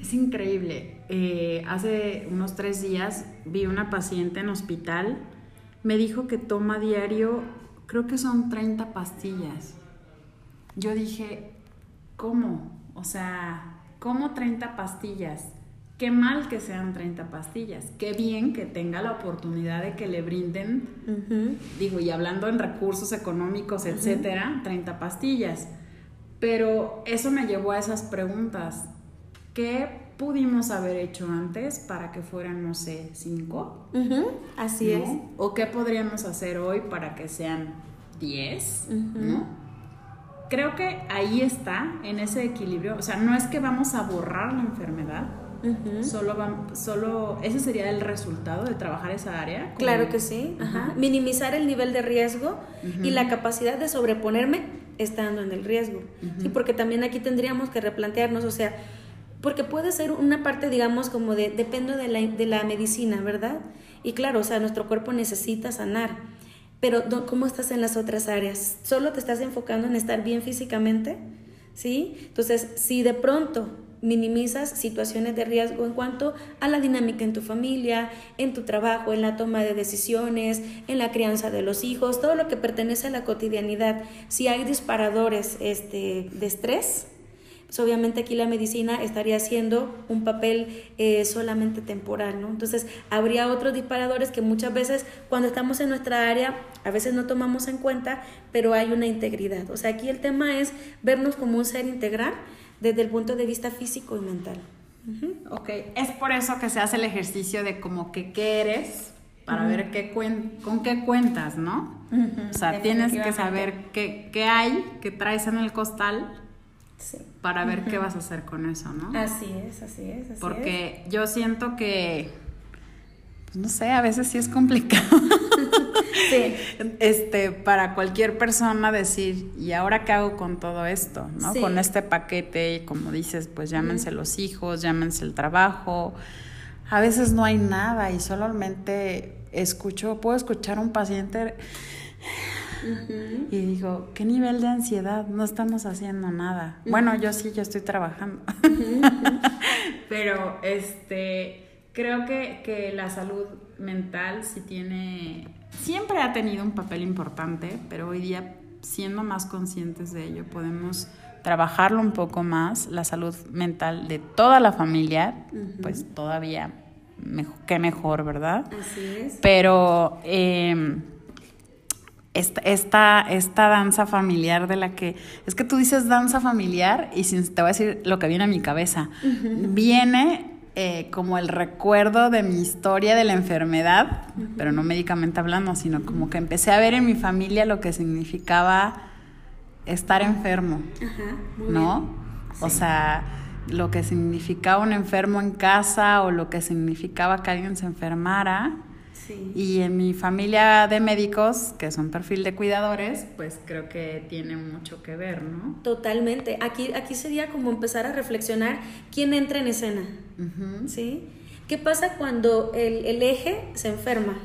[0.00, 0.97] Es increíble.
[1.08, 5.18] Eh, hace unos tres días vi una paciente en hospital.
[5.82, 7.42] Me dijo que toma diario,
[7.86, 9.74] creo que son 30 pastillas.
[10.76, 11.52] Yo dije,
[12.16, 12.70] ¿cómo?
[12.94, 15.48] O sea, ¿cómo 30 pastillas?
[15.98, 17.86] Qué mal que sean 30 pastillas.
[17.98, 20.88] Qué bien que tenga la oportunidad de que le brinden,
[21.80, 25.68] digo, y hablando en recursos económicos, etcétera, 30 pastillas
[26.40, 28.88] pero eso me llevó a esas preguntas.
[29.54, 33.88] ¿Qué pudimos haber hecho antes para que fueran, no sé, cinco?
[34.56, 35.08] Así es.
[35.36, 37.74] ¿O qué podríamos hacer hoy para que sean
[38.20, 38.88] diez?
[38.90, 39.46] ¿No?
[40.50, 42.96] Creo que ahí está, en ese equilibrio.
[42.96, 45.28] O sea, no es que vamos a borrar la enfermedad,
[46.02, 46.36] Solo,
[46.74, 49.74] solo ese sería el resultado de trabajar esa área.
[49.74, 50.56] Claro que sí.
[50.96, 52.60] Minimizar el nivel de riesgo
[53.02, 54.66] y la capacidad de sobreponerme
[54.98, 56.00] estando en el riesgo.
[56.40, 58.76] Sí, porque también aquí tendríamos que replantearnos, o sea,
[59.40, 63.60] porque puede ser una parte, digamos, como de, depende de la, de la medicina, ¿verdad?
[64.02, 66.38] Y claro, o sea, nuestro cuerpo necesita sanar
[66.80, 68.76] pero ¿cómo estás en las otras áreas?
[68.84, 71.16] ¿Solo te estás enfocando en estar bien físicamente?
[71.74, 72.16] ¿Sí?
[72.20, 73.68] Entonces, si de pronto
[74.00, 79.12] minimizas situaciones de riesgo en cuanto a la dinámica en tu familia, en tu trabajo,
[79.12, 83.08] en la toma de decisiones, en la crianza de los hijos, todo lo que pertenece
[83.08, 84.04] a la cotidianidad.
[84.28, 87.08] Si hay disparadores este, de estrés,
[87.68, 92.48] pues obviamente aquí la medicina estaría haciendo un papel eh, solamente temporal, ¿no?
[92.48, 97.26] Entonces, habría otros disparadores que muchas veces cuando estamos en nuestra área, a veces no
[97.26, 99.70] tomamos en cuenta, pero hay una integridad.
[99.70, 102.32] O sea, aquí el tema es vernos como un ser integral
[102.80, 104.56] desde el punto de vista físico y mental.
[105.50, 109.12] Ok, es por eso que se hace el ejercicio de como que qué eres
[109.44, 110.10] para ver qué
[110.62, 111.98] con qué cuentas, ¿no?
[112.50, 116.32] O sea, tienes que saber qué, qué hay, qué traes en el costal
[117.48, 119.18] para ver qué vas a hacer con eso, ¿no?
[119.18, 120.30] Así es, así es.
[120.32, 122.30] Así Porque yo siento que,
[123.46, 125.02] pues, no sé, a veces sí es complicado.
[126.30, 126.54] sí.
[126.98, 131.30] Este, para cualquier persona decir, ¿y ahora qué hago con todo esto?
[131.40, 131.54] ¿no?
[131.54, 136.12] Con este paquete, y como dices, pues llámense los hijos, llámense el trabajo.
[136.90, 141.54] A veces no hay nada y solamente escucho, puedo escuchar a un paciente
[143.50, 145.26] y digo, ¿qué nivel de ansiedad?
[145.26, 146.80] No estamos haciendo nada.
[146.86, 148.42] Bueno, yo sí, yo estoy trabajando.
[150.08, 153.46] Pero este creo que, que, la salud
[153.78, 160.12] mental sí tiene, siempre ha tenido un papel importante, pero hoy día, siendo más conscientes
[160.12, 161.08] de ello, podemos
[161.42, 165.46] trabajarlo un poco más, la salud mental de toda la familia,
[165.82, 166.70] pues todavía
[167.16, 168.72] mejor, que mejor, ¿verdad?
[168.80, 169.38] Así es.
[169.42, 170.20] Pero...
[170.22, 170.98] Eh,
[172.38, 177.62] esta, esta, danza familiar de la que, es que tú dices danza familiar y te
[177.62, 179.10] voy a decir lo que viene a mi cabeza,
[179.42, 185.74] viene eh, como el recuerdo de mi historia de la enfermedad, pero no médicamente hablando,
[185.74, 189.02] sino como que empecé a ver en mi familia lo que significaba
[189.86, 190.80] estar enfermo,
[191.68, 192.14] ¿no?
[192.60, 193.24] O sea,
[193.68, 198.76] lo que significaba un enfermo en casa o lo que significaba que alguien se enfermara
[199.54, 204.56] y en mi familia de médicos, que son perfil de cuidadores, pues creo que tiene
[204.56, 205.80] mucho que ver, ¿no?
[205.82, 206.58] Totalmente.
[206.60, 208.80] Aquí, aquí sería como empezar a reflexionar
[209.12, 210.02] quién entra en escena,
[210.86, 211.28] ¿sí?
[211.66, 214.38] ¿Qué pasa cuando el, el eje se enferma?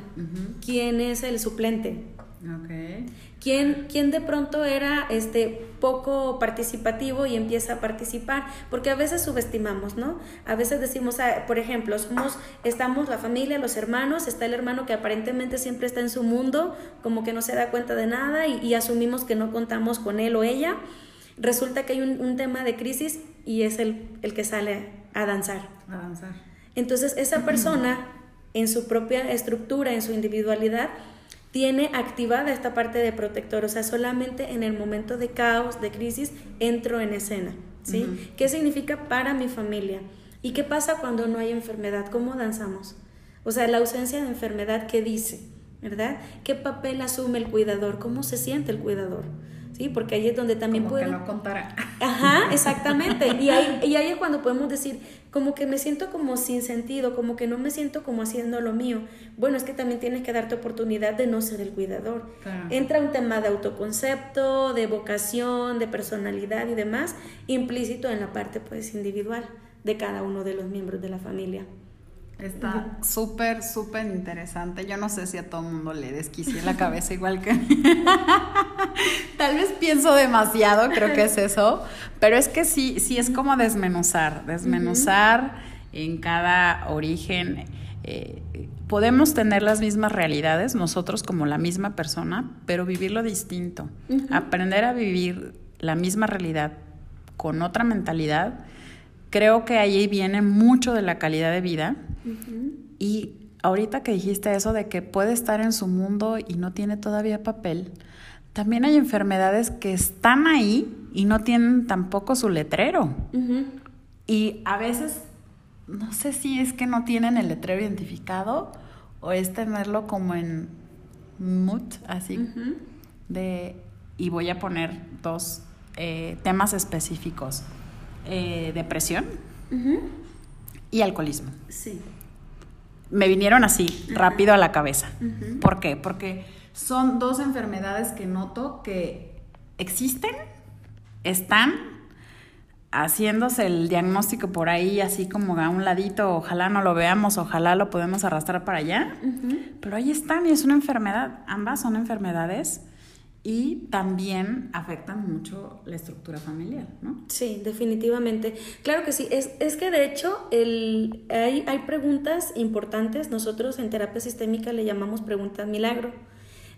[0.63, 2.03] ¿Quién es el suplente?
[2.63, 3.05] Okay.
[3.43, 8.45] ¿Quién, ¿Quién, de pronto era este, poco participativo y empieza a participar?
[8.69, 10.17] Porque a veces subestimamos, ¿no?
[10.45, 14.85] A veces decimos, ah, por ejemplo, somos, estamos la familia, los hermanos, está el hermano
[14.85, 18.47] que aparentemente siempre está en su mundo, como que no se da cuenta de nada
[18.47, 20.77] y, asumimos que no contamos con él o ella.
[21.37, 25.25] Resulta que hay un, un tema de crisis y es el, el, que sale a
[25.25, 25.67] danzar.
[25.89, 26.31] A danzar.
[26.75, 28.07] Entonces, esa persona,
[28.53, 30.91] en su propia estructura, en su individualidad,
[31.53, 35.91] tiene activada esta parte de protector, o sea, solamente en el momento de caos, de
[35.91, 38.31] crisis, entro en escena, ¿sí?
[38.35, 39.99] ¿Qué significa para mi familia?
[40.41, 42.07] ¿Y qué pasa cuando no hay enfermedad?
[42.07, 42.95] ¿Cómo danzamos?
[43.43, 45.41] O sea, la ausencia de enfermedad, ¿qué dice?
[45.79, 46.17] ¿Verdad?
[46.43, 47.99] ¿Qué papel asume el cuidador?
[47.99, 49.25] ¿Cómo se siente el cuidador?
[49.73, 49.89] ¿sí?
[49.89, 51.75] Porque ahí es donde también como que no contara.
[51.99, 53.27] Ajá, exactamente.
[53.27, 55.01] Y ahí, y ahí es cuando podemos decir,
[55.33, 58.71] como que me siento como sin sentido, como que no me siento como haciendo lo
[58.71, 59.01] mío.
[59.35, 62.27] Bueno, es que también tienes que darte oportunidad de no ser el cuidador.
[62.69, 67.15] Entra un tema de autoconcepto, de vocación, de personalidad y demás,
[67.47, 69.43] implícito en la parte pues individual
[69.83, 71.65] de cada uno de los miembros de la familia.
[72.43, 74.85] Está súper, súper interesante.
[74.85, 77.53] Yo no sé si a todo el mundo le desquicié la cabeza igual que
[79.37, 81.81] Tal vez pienso demasiado, creo que es eso.
[82.19, 85.55] Pero es que sí, sí es como desmenuzar, desmenuzar
[85.93, 87.63] en cada origen.
[88.03, 88.41] Eh,
[88.89, 93.87] podemos tener las mismas realidades, nosotros como la misma persona, pero vivirlo distinto.
[94.31, 96.73] Aprender a vivir la misma realidad
[97.37, 98.65] con otra mentalidad
[99.33, 101.95] creo que ahí viene mucho de la calidad de vida.
[102.99, 106.97] Y ahorita que dijiste eso de que puede estar en su mundo y no tiene
[106.97, 107.93] todavía papel,
[108.53, 113.11] también hay enfermedades que están ahí y no tienen tampoco su letrero.
[114.27, 115.23] Y a veces,
[115.87, 118.71] no sé si es que no tienen el letrero identificado
[119.19, 120.69] o es tenerlo como en
[121.39, 122.37] mut, así,
[123.29, 123.77] de,
[124.15, 125.63] y voy a poner dos
[125.97, 127.63] eh, temas específicos
[128.25, 129.25] eh, depresión
[130.91, 131.51] y alcoholismo.
[131.67, 131.99] Sí.
[133.09, 135.09] Me vinieron así, rápido a la cabeza.
[135.61, 135.95] ¿Por qué?
[135.95, 139.41] Porque son dos enfermedades que noto que
[139.77, 140.35] existen,
[141.23, 141.73] están,
[142.91, 147.75] haciéndose el diagnóstico por ahí, así como a un ladito, ojalá no lo veamos, ojalá
[147.75, 149.15] lo podemos arrastrar para allá,
[149.81, 152.81] pero ahí están y es una enfermedad, ambas son enfermedades
[153.43, 157.25] y también afectan mucho la estructura familiar, ¿no?
[157.27, 158.55] Sí, definitivamente.
[158.83, 159.27] Claro que sí.
[159.31, 163.29] Es, es que de hecho el, hay, hay preguntas importantes.
[163.29, 166.13] Nosotros en terapia sistémica le llamamos preguntas milagro.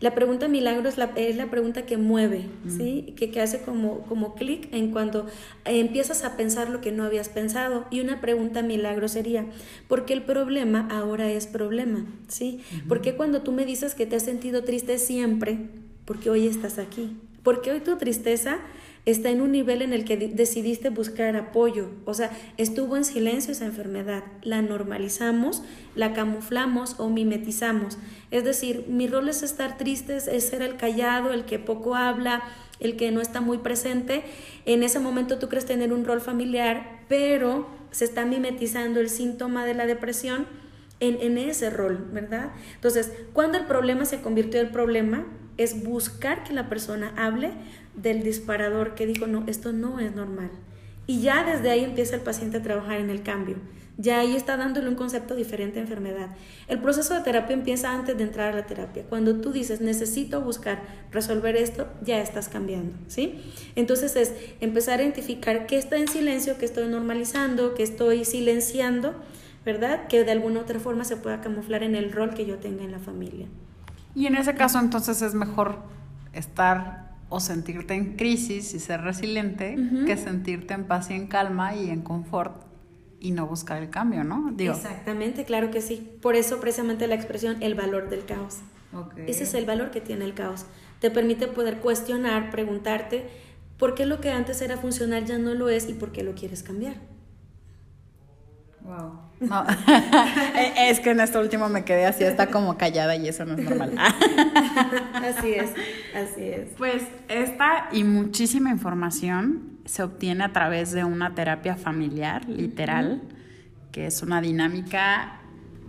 [0.01, 2.69] La pregunta milagro es la, es la pregunta que mueve, mm.
[2.77, 3.13] ¿sí?
[3.15, 5.27] Que, que, hace como, como clic en cuando
[5.63, 7.85] empiezas a pensar lo que no habías pensado.
[7.91, 9.45] Y una pregunta milagro sería,
[9.87, 12.05] ¿por qué el problema ahora es problema?
[12.27, 12.61] ¿Sí?
[12.87, 15.69] ¿Por qué cuando tú me dices que te has sentido triste siempre,
[16.05, 18.59] porque hoy estás aquí, porque hoy tu tristeza
[19.05, 23.51] está en un nivel en el que decidiste buscar apoyo, o sea, estuvo en silencio
[23.51, 25.63] esa enfermedad, la normalizamos,
[25.95, 27.99] la camuflamos o mimetizamos.
[28.31, 32.43] Es decir, mi rol es estar triste, es ser el callado, el que poco habla,
[32.79, 34.23] el que no está muy presente.
[34.65, 39.65] En ese momento tú crees tener un rol familiar, pero se está mimetizando el síntoma
[39.65, 40.47] de la depresión
[40.99, 42.51] en, en ese rol, ¿verdad?
[42.73, 45.25] Entonces, cuando el problema se convirtió en problema,
[45.57, 47.51] es buscar que la persona hable
[47.95, 50.51] del disparador que dijo, no, esto no es normal.
[51.07, 53.57] Y ya desde ahí empieza el paciente a trabajar en el cambio.
[53.97, 56.29] Ya ahí está dándole un concepto diferente a enfermedad.
[56.67, 59.03] El proceso de terapia empieza antes de entrar a la terapia.
[59.07, 60.81] Cuando tú dices, necesito buscar
[61.11, 63.39] resolver esto, ya estás cambiando, ¿sí?
[63.75, 69.15] Entonces es empezar a identificar qué está en silencio, qué estoy normalizando, qué estoy silenciando,
[69.63, 70.07] ¿verdad?
[70.07, 72.91] Que de alguna otra forma se pueda camuflar en el rol que yo tenga en
[72.91, 73.47] la familia.
[74.15, 75.79] Y en ese caso entonces es mejor
[76.33, 81.75] estar o sentirte en crisis y ser resiliente que sentirte en paz y en calma
[81.75, 82.63] y en confort
[83.19, 84.53] y no buscar el cambio, ¿no?
[84.57, 86.17] Exactamente, claro que sí.
[86.21, 88.59] Por eso precisamente la expresión el valor del caos.
[89.27, 90.65] Ese es el valor que tiene el caos.
[90.99, 93.27] Te permite poder cuestionar, preguntarte
[93.77, 96.35] por qué lo que antes era funcional ya no lo es y por qué lo
[96.35, 96.95] quieres cambiar.
[98.81, 99.24] Wow.
[99.39, 99.65] No.
[100.57, 103.55] Eh, es que en esto último me quedé así, está como callada y eso no
[103.55, 103.93] es normal.
[105.13, 105.71] así es,
[106.15, 106.69] así es.
[106.77, 113.21] Pues esta y muchísima información se obtiene a través de una terapia familiar, literal,
[113.91, 115.41] que es una dinámica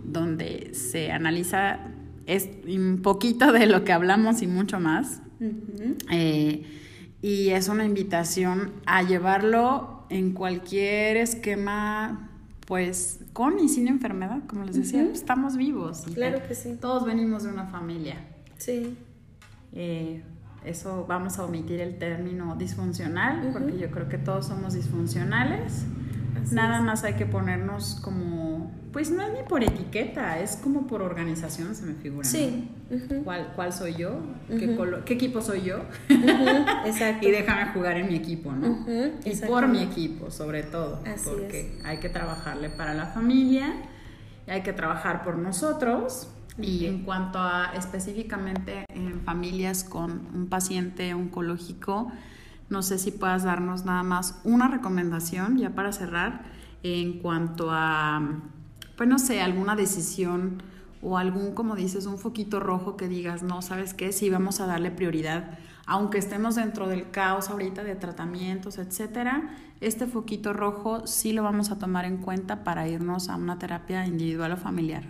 [0.03, 1.79] donde se analiza
[2.25, 5.21] es un poquito de lo que hablamos y mucho más.
[6.11, 6.63] Eh,
[7.21, 12.29] y es una invitación a llevarlo en cualquier esquema
[12.67, 16.05] pues con y sin enfermedad, como les decía, estamos vivos.
[16.15, 16.75] Claro que sí.
[16.81, 18.15] Todos venimos de una familia.
[18.57, 18.97] Sí.
[19.73, 20.23] Eh,
[20.65, 25.85] eso vamos a omitir el término disfuncional, porque yo creo que todos somos disfuncionales.
[26.51, 31.01] Nada más hay que ponernos como, pues no es ni por etiqueta, es como por
[31.01, 32.27] organización, se me figura.
[32.27, 32.69] Sí.
[33.23, 34.19] ¿Cuál, ¿Cuál, soy yo?
[34.47, 35.81] ¿Qué, equipo soy yo?
[36.85, 37.27] Exacto.
[37.27, 38.85] y déjame jugar en mi equipo, ¿no?
[39.25, 41.03] Y por mi equipo, sobre todo.
[41.25, 43.73] porque hay que trabajarle para la familia,
[44.47, 46.29] y hay que trabajar por nosotros.
[46.59, 52.11] Y en cuanto a específicamente en familias con un paciente oncológico,
[52.69, 56.43] no sé si puedas darnos nada más una recomendación ya para cerrar
[56.83, 58.41] en cuanto a,
[58.95, 60.61] pues no sé, alguna decisión
[61.01, 64.11] o algún, como dices, un foquito rojo que digas, no, ¿sabes qué?
[64.11, 70.07] Sí, vamos a darle prioridad, aunque estemos dentro del caos ahorita de tratamientos, etcétera, este
[70.07, 74.53] foquito rojo sí lo vamos a tomar en cuenta para irnos a una terapia individual
[74.53, 75.03] o familiar.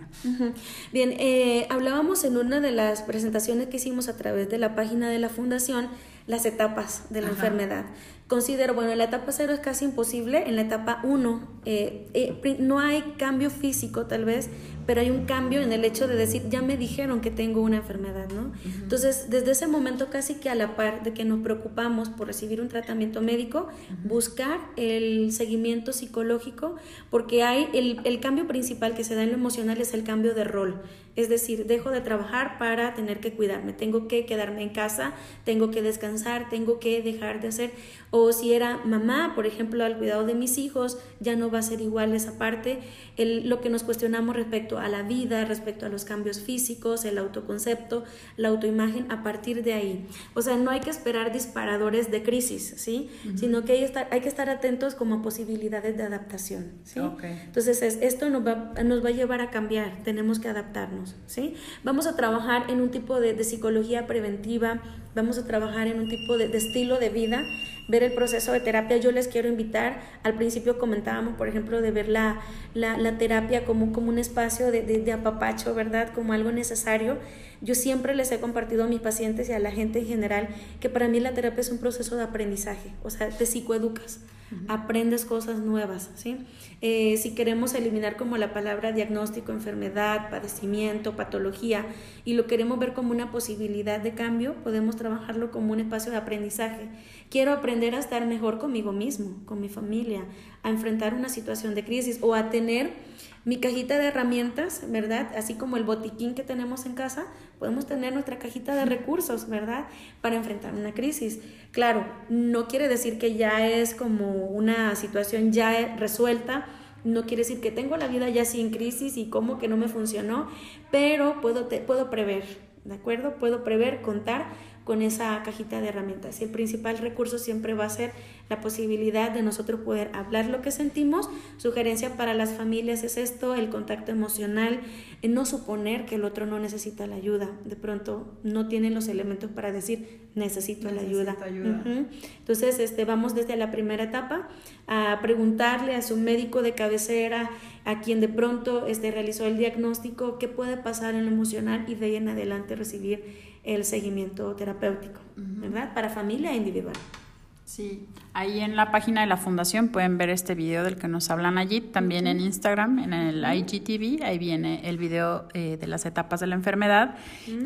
[0.92, 5.08] Bien, eh, hablábamos en una de las presentaciones que hicimos a través de la página
[5.08, 5.88] de la fundación
[6.28, 7.84] las etapas de la enfermedad.
[8.28, 12.56] Considero, bueno, en la etapa cero es casi imposible, en la etapa uno eh, eh,
[12.60, 14.50] no hay cambio físico tal vez,
[14.86, 17.76] pero hay un cambio en el hecho de decir, ya me dijeron que tengo una
[17.76, 18.52] enfermedad, ¿no?
[18.64, 22.62] Entonces, desde ese momento casi que a la par de que nos preocupamos por recibir
[22.62, 23.68] un tratamiento médico,
[24.04, 26.76] buscar el seguimiento psicológico,
[27.10, 30.34] porque hay el, el cambio principal que se da en lo emocional es el cambio
[30.34, 30.80] de rol.
[31.16, 35.14] Es decir, dejo de trabajar para tener que cuidarme, tengo que quedarme en casa,
[35.44, 37.72] tengo que descansar, tengo que dejar de hacer.
[38.10, 41.62] O si era mamá, por ejemplo, al cuidado de mis hijos, ya no va a
[41.62, 42.80] ser igual esa parte.
[43.16, 47.18] El, lo que nos cuestionamos respecto a la vida, respecto a los cambios físicos, el
[47.18, 48.04] autoconcepto,
[48.36, 50.06] la autoimagen, a partir de ahí.
[50.34, 53.10] O sea, no hay que esperar disparadores de crisis, ¿sí?
[53.36, 57.00] Sino que hay, estar, hay que estar atentos como a posibilidades de adaptación, ¿sí?
[57.22, 61.16] Entonces, esto nos va, nos va a llevar a cambiar, tenemos que adaptarnos.
[61.26, 61.54] ¿sí?
[61.84, 64.80] Vamos a trabajar en un tipo de, psicología preventiva,
[65.14, 67.42] vamos a trabajar en un tipo de, estilo de vida,
[67.88, 68.98] ver el proceso de terapia.
[68.98, 72.38] Yo les quiero invitar, al principio comentábamos, por ejemplo, de ver la,
[73.18, 76.10] terapia como, como un espacio de, de, apapacho, ¿verdad?
[76.14, 77.18] Como algo necesario.
[77.60, 80.88] Yo siempre les he compartido a mis pacientes y a la gente en general que
[80.88, 84.20] para mí la terapia es un proceso de aprendizaje, o sea, te psicoeducas
[84.68, 86.38] aprendes cosas nuevas, ¿sí?
[86.80, 91.84] Eh, si queremos eliminar como la palabra diagnóstico, enfermedad, padecimiento, patología,
[92.24, 96.18] y lo queremos ver como una posibilidad de cambio, podemos trabajarlo como un espacio de
[96.18, 96.88] aprendizaje.
[97.30, 100.24] Quiero aprender a estar mejor conmigo mismo, con mi familia,
[100.62, 102.92] a enfrentar una situación de crisis o a tener
[103.48, 105.30] mi cajita de herramientas, ¿verdad?
[105.34, 107.24] Así como el botiquín que tenemos en casa,
[107.58, 109.86] podemos tener nuestra cajita de recursos, ¿verdad?
[110.20, 111.40] Para enfrentar una crisis.
[111.72, 116.66] Claro, no quiere decir que ya es como una situación ya resuelta,
[117.04, 119.88] no quiere decir que tengo la vida ya sin crisis y como que no me
[119.88, 120.50] funcionó,
[120.90, 122.44] pero puedo, puedo prever,
[122.84, 123.36] ¿de acuerdo?
[123.36, 124.48] Puedo prever, contar
[124.88, 126.40] con esa cajita de herramientas.
[126.40, 128.12] Y el principal recurso siempre va a ser
[128.48, 131.28] la posibilidad de nosotros poder hablar lo que sentimos.
[131.58, 134.80] Sugerencia para las familias es esto, el contacto emocional,
[135.22, 137.50] no suponer que el otro no necesita la ayuda.
[137.66, 141.36] De pronto no tienen los elementos para decir necesito, la ayuda.
[142.38, 144.48] Entonces, este, vamos desde la primera etapa
[144.86, 147.50] a preguntarle a su médico de cabecera,
[147.84, 151.94] a quien de pronto este, realizó el diagnóstico, qué puede pasar en lo emocional y
[151.94, 155.92] de ahí en adelante recibir el seguimiento terapéutico, ¿verdad?
[155.94, 156.96] Para familia e individual.
[157.66, 161.28] Sí, ahí en la página de la fundación pueden ver este video del que nos
[161.28, 166.06] hablan allí, también en Instagram, en el IGTV, ahí viene el video eh, de las
[166.06, 167.16] etapas de la enfermedad.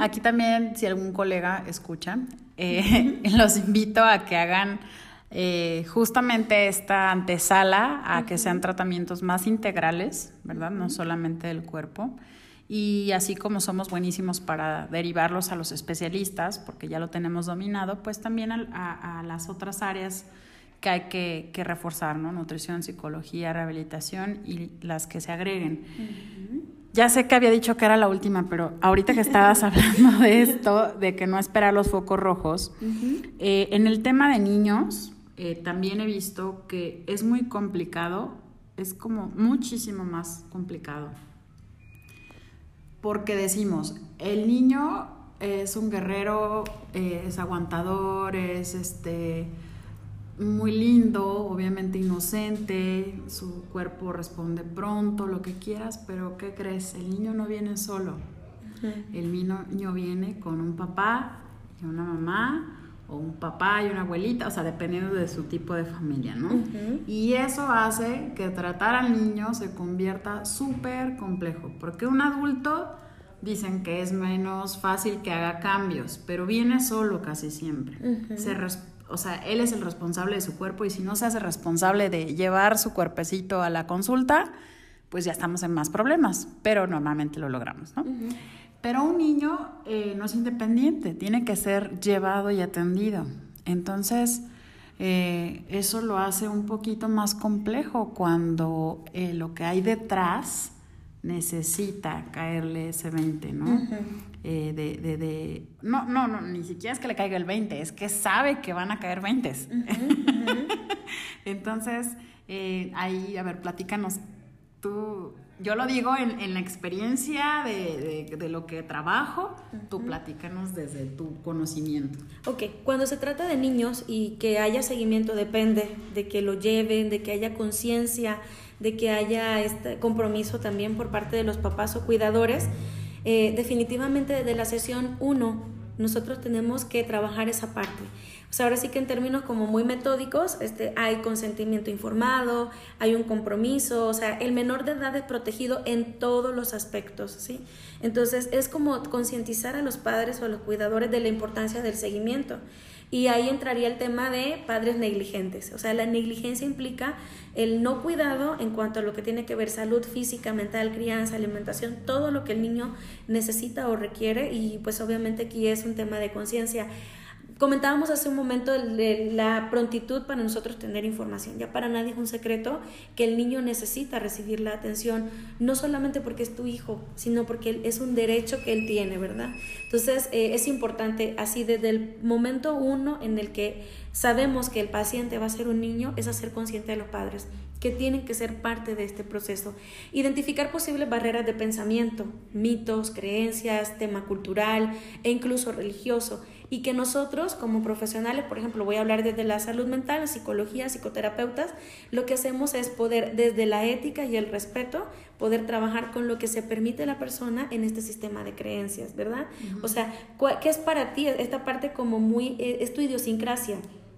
[0.00, 2.18] Aquí también, si algún colega escucha,
[2.57, 4.80] eh, los invito a que hagan
[5.30, 10.72] eh, justamente esta antesala a que sean tratamientos más integrales, ¿verdad?
[10.72, 12.11] No solamente del cuerpo
[12.75, 18.03] y así como somos buenísimos para derivarlos a los especialistas, porque ya lo tenemos dominado,
[18.03, 20.25] pues también a, las otras áreas
[20.81, 22.33] que hay que, reforzar, ¿no?
[22.33, 25.85] Nutrición, psicología, rehabilitación y las que se agreguen.
[26.95, 30.41] Ya sé que había dicho que era la última, pero ahorita que estabas hablando de
[30.41, 32.73] esto, de que no esperar los focos rojos,
[33.39, 38.39] eh, en el tema de niños, eh, también he visto que es muy complicado,
[38.79, 41.11] es como muchísimo más complicado
[43.03, 45.09] porque decimos, el niño
[45.40, 49.48] es un guerrero, es aguantador, es este
[50.38, 56.94] muy lindo, obviamente inocente, su cuerpo responde pronto, lo que quieras, pero ¿qué crees?
[56.94, 58.14] El niño no viene solo.
[59.12, 61.38] El niño viene con un papá
[61.80, 62.82] y una mamá,
[63.12, 66.50] o un papá y una abuelita, o sea, dependiendo de su tipo de familia, ¿no?
[67.06, 72.96] Y eso hace que tratar al niño se convierta súper complejo, porque un adulto
[73.42, 77.98] dicen que es menos fácil que haga cambios, pero viene solo casi siempre.
[79.08, 82.08] o sea, él es el responsable de su cuerpo y si no se hace responsable
[82.08, 84.52] de llevar su cuerpecito a la consulta,
[85.10, 88.04] pues ya estamos en más problemas, pero normalmente lo logramos, ¿no?
[88.83, 93.26] Pero un niño eh, no es independiente, tiene que ser llevado y atendido.
[93.64, 94.43] Entonces,
[94.99, 100.72] eh, eso lo hace un poquito más complejo cuando eh, lo que hay detrás
[101.22, 103.87] necesita caerle ese 20, ¿no?
[104.43, 108.09] de, de, no, no, no, ni siquiera es que le caiga el 20, es que
[108.09, 109.53] sabe que van a caer 20.
[111.45, 112.09] Entonces,
[112.97, 114.16] ahí, a ver, platícanos
[114.80, 119.54] tú yo lo digo en, la experiencia de, lo que trabajo,
[119.88, 122.18] tú platícanos desde tu conocimiento.
[122.46, 127.10] Ok, cuando se trata de niños y que haya seguimiento depende de que lo lleven,
[127.10, 128.38] de que haya conciencia,
[128.80, 132.68] de que haya este compromiso también por parte de los papás o cuidadores.
[133.24, 138.02] Eh, definitivamente desde la sesión 1 nosotros tenemos que trabajar esa parte.
[138.53, 143.14] O sea, ahora sí que en términos como muy metódicos, este, hay consentimiento informado, hay
[143.14, 147.61] un compromiso, o sea, el menor de edad es protegido en todos los aspectos, ¿sí?
[148.03, 151.94] Entonces, es como concientizar a los padres o a los cuidadores de la importancia del
[151.94, 152.59] seguimiento.
[153.11, 155.72] Y ahí entraría el tema de padres negligentes.
[155.74, 157.14] O sea, la negligencia implica
[157.55, 161.36] el no cuidado en cuanto a lo que tiene que ver salud física, mental, crianza,
[161.36, 162.94] alimentación, todo lo que el niño
[163.28, 164.53] necesita o requiere.
[164.53, 166.88] Y pues obviamente aquí es un tema de conciencia.
[167.62, 171.60] Comentábamos hace un momento la prontitud para nosotros tener información.
[171.60, 172.80] Ya para nadie es un secreto
[173.14, 177.80] que el niño necesita recibir la atención, no solamente porque es tu hijo, sino porque
[177.84, 179.50] es un derecho que él tiene, ¿verdad?
[179.84, 184.88] Entonces eh, es importante, así desde el momento uno en el que sabemos que el
[184.88, 187.46] paciente va a ser un niño, es hacer consciente a los padres
[187.78, 189.74] que tienen que ser parte de este proceso.
[190.12, 194.92] Identificar posibles barreras de pensamiento, mitos, creencias, tema cultural
[195.24, 199.59] e incluso religioso y que nosotros como profesionales, por ejemplo, voy a hablar desde la
[199.59, 201.68] salud mental, psicología, psicoterapeutas,
[202.11, 205.07] lo que hacemos es poder desde la ética y el respeto
[205.39, 209.49] poder trabajar con lo que se permite la persona en este sistema de creencias, ¿verdad?
[209.83, 210.14] O sea,
[210.62, 213.77] ¿qué es para ti esta parte como muy, eh, es tu idiosincrasia?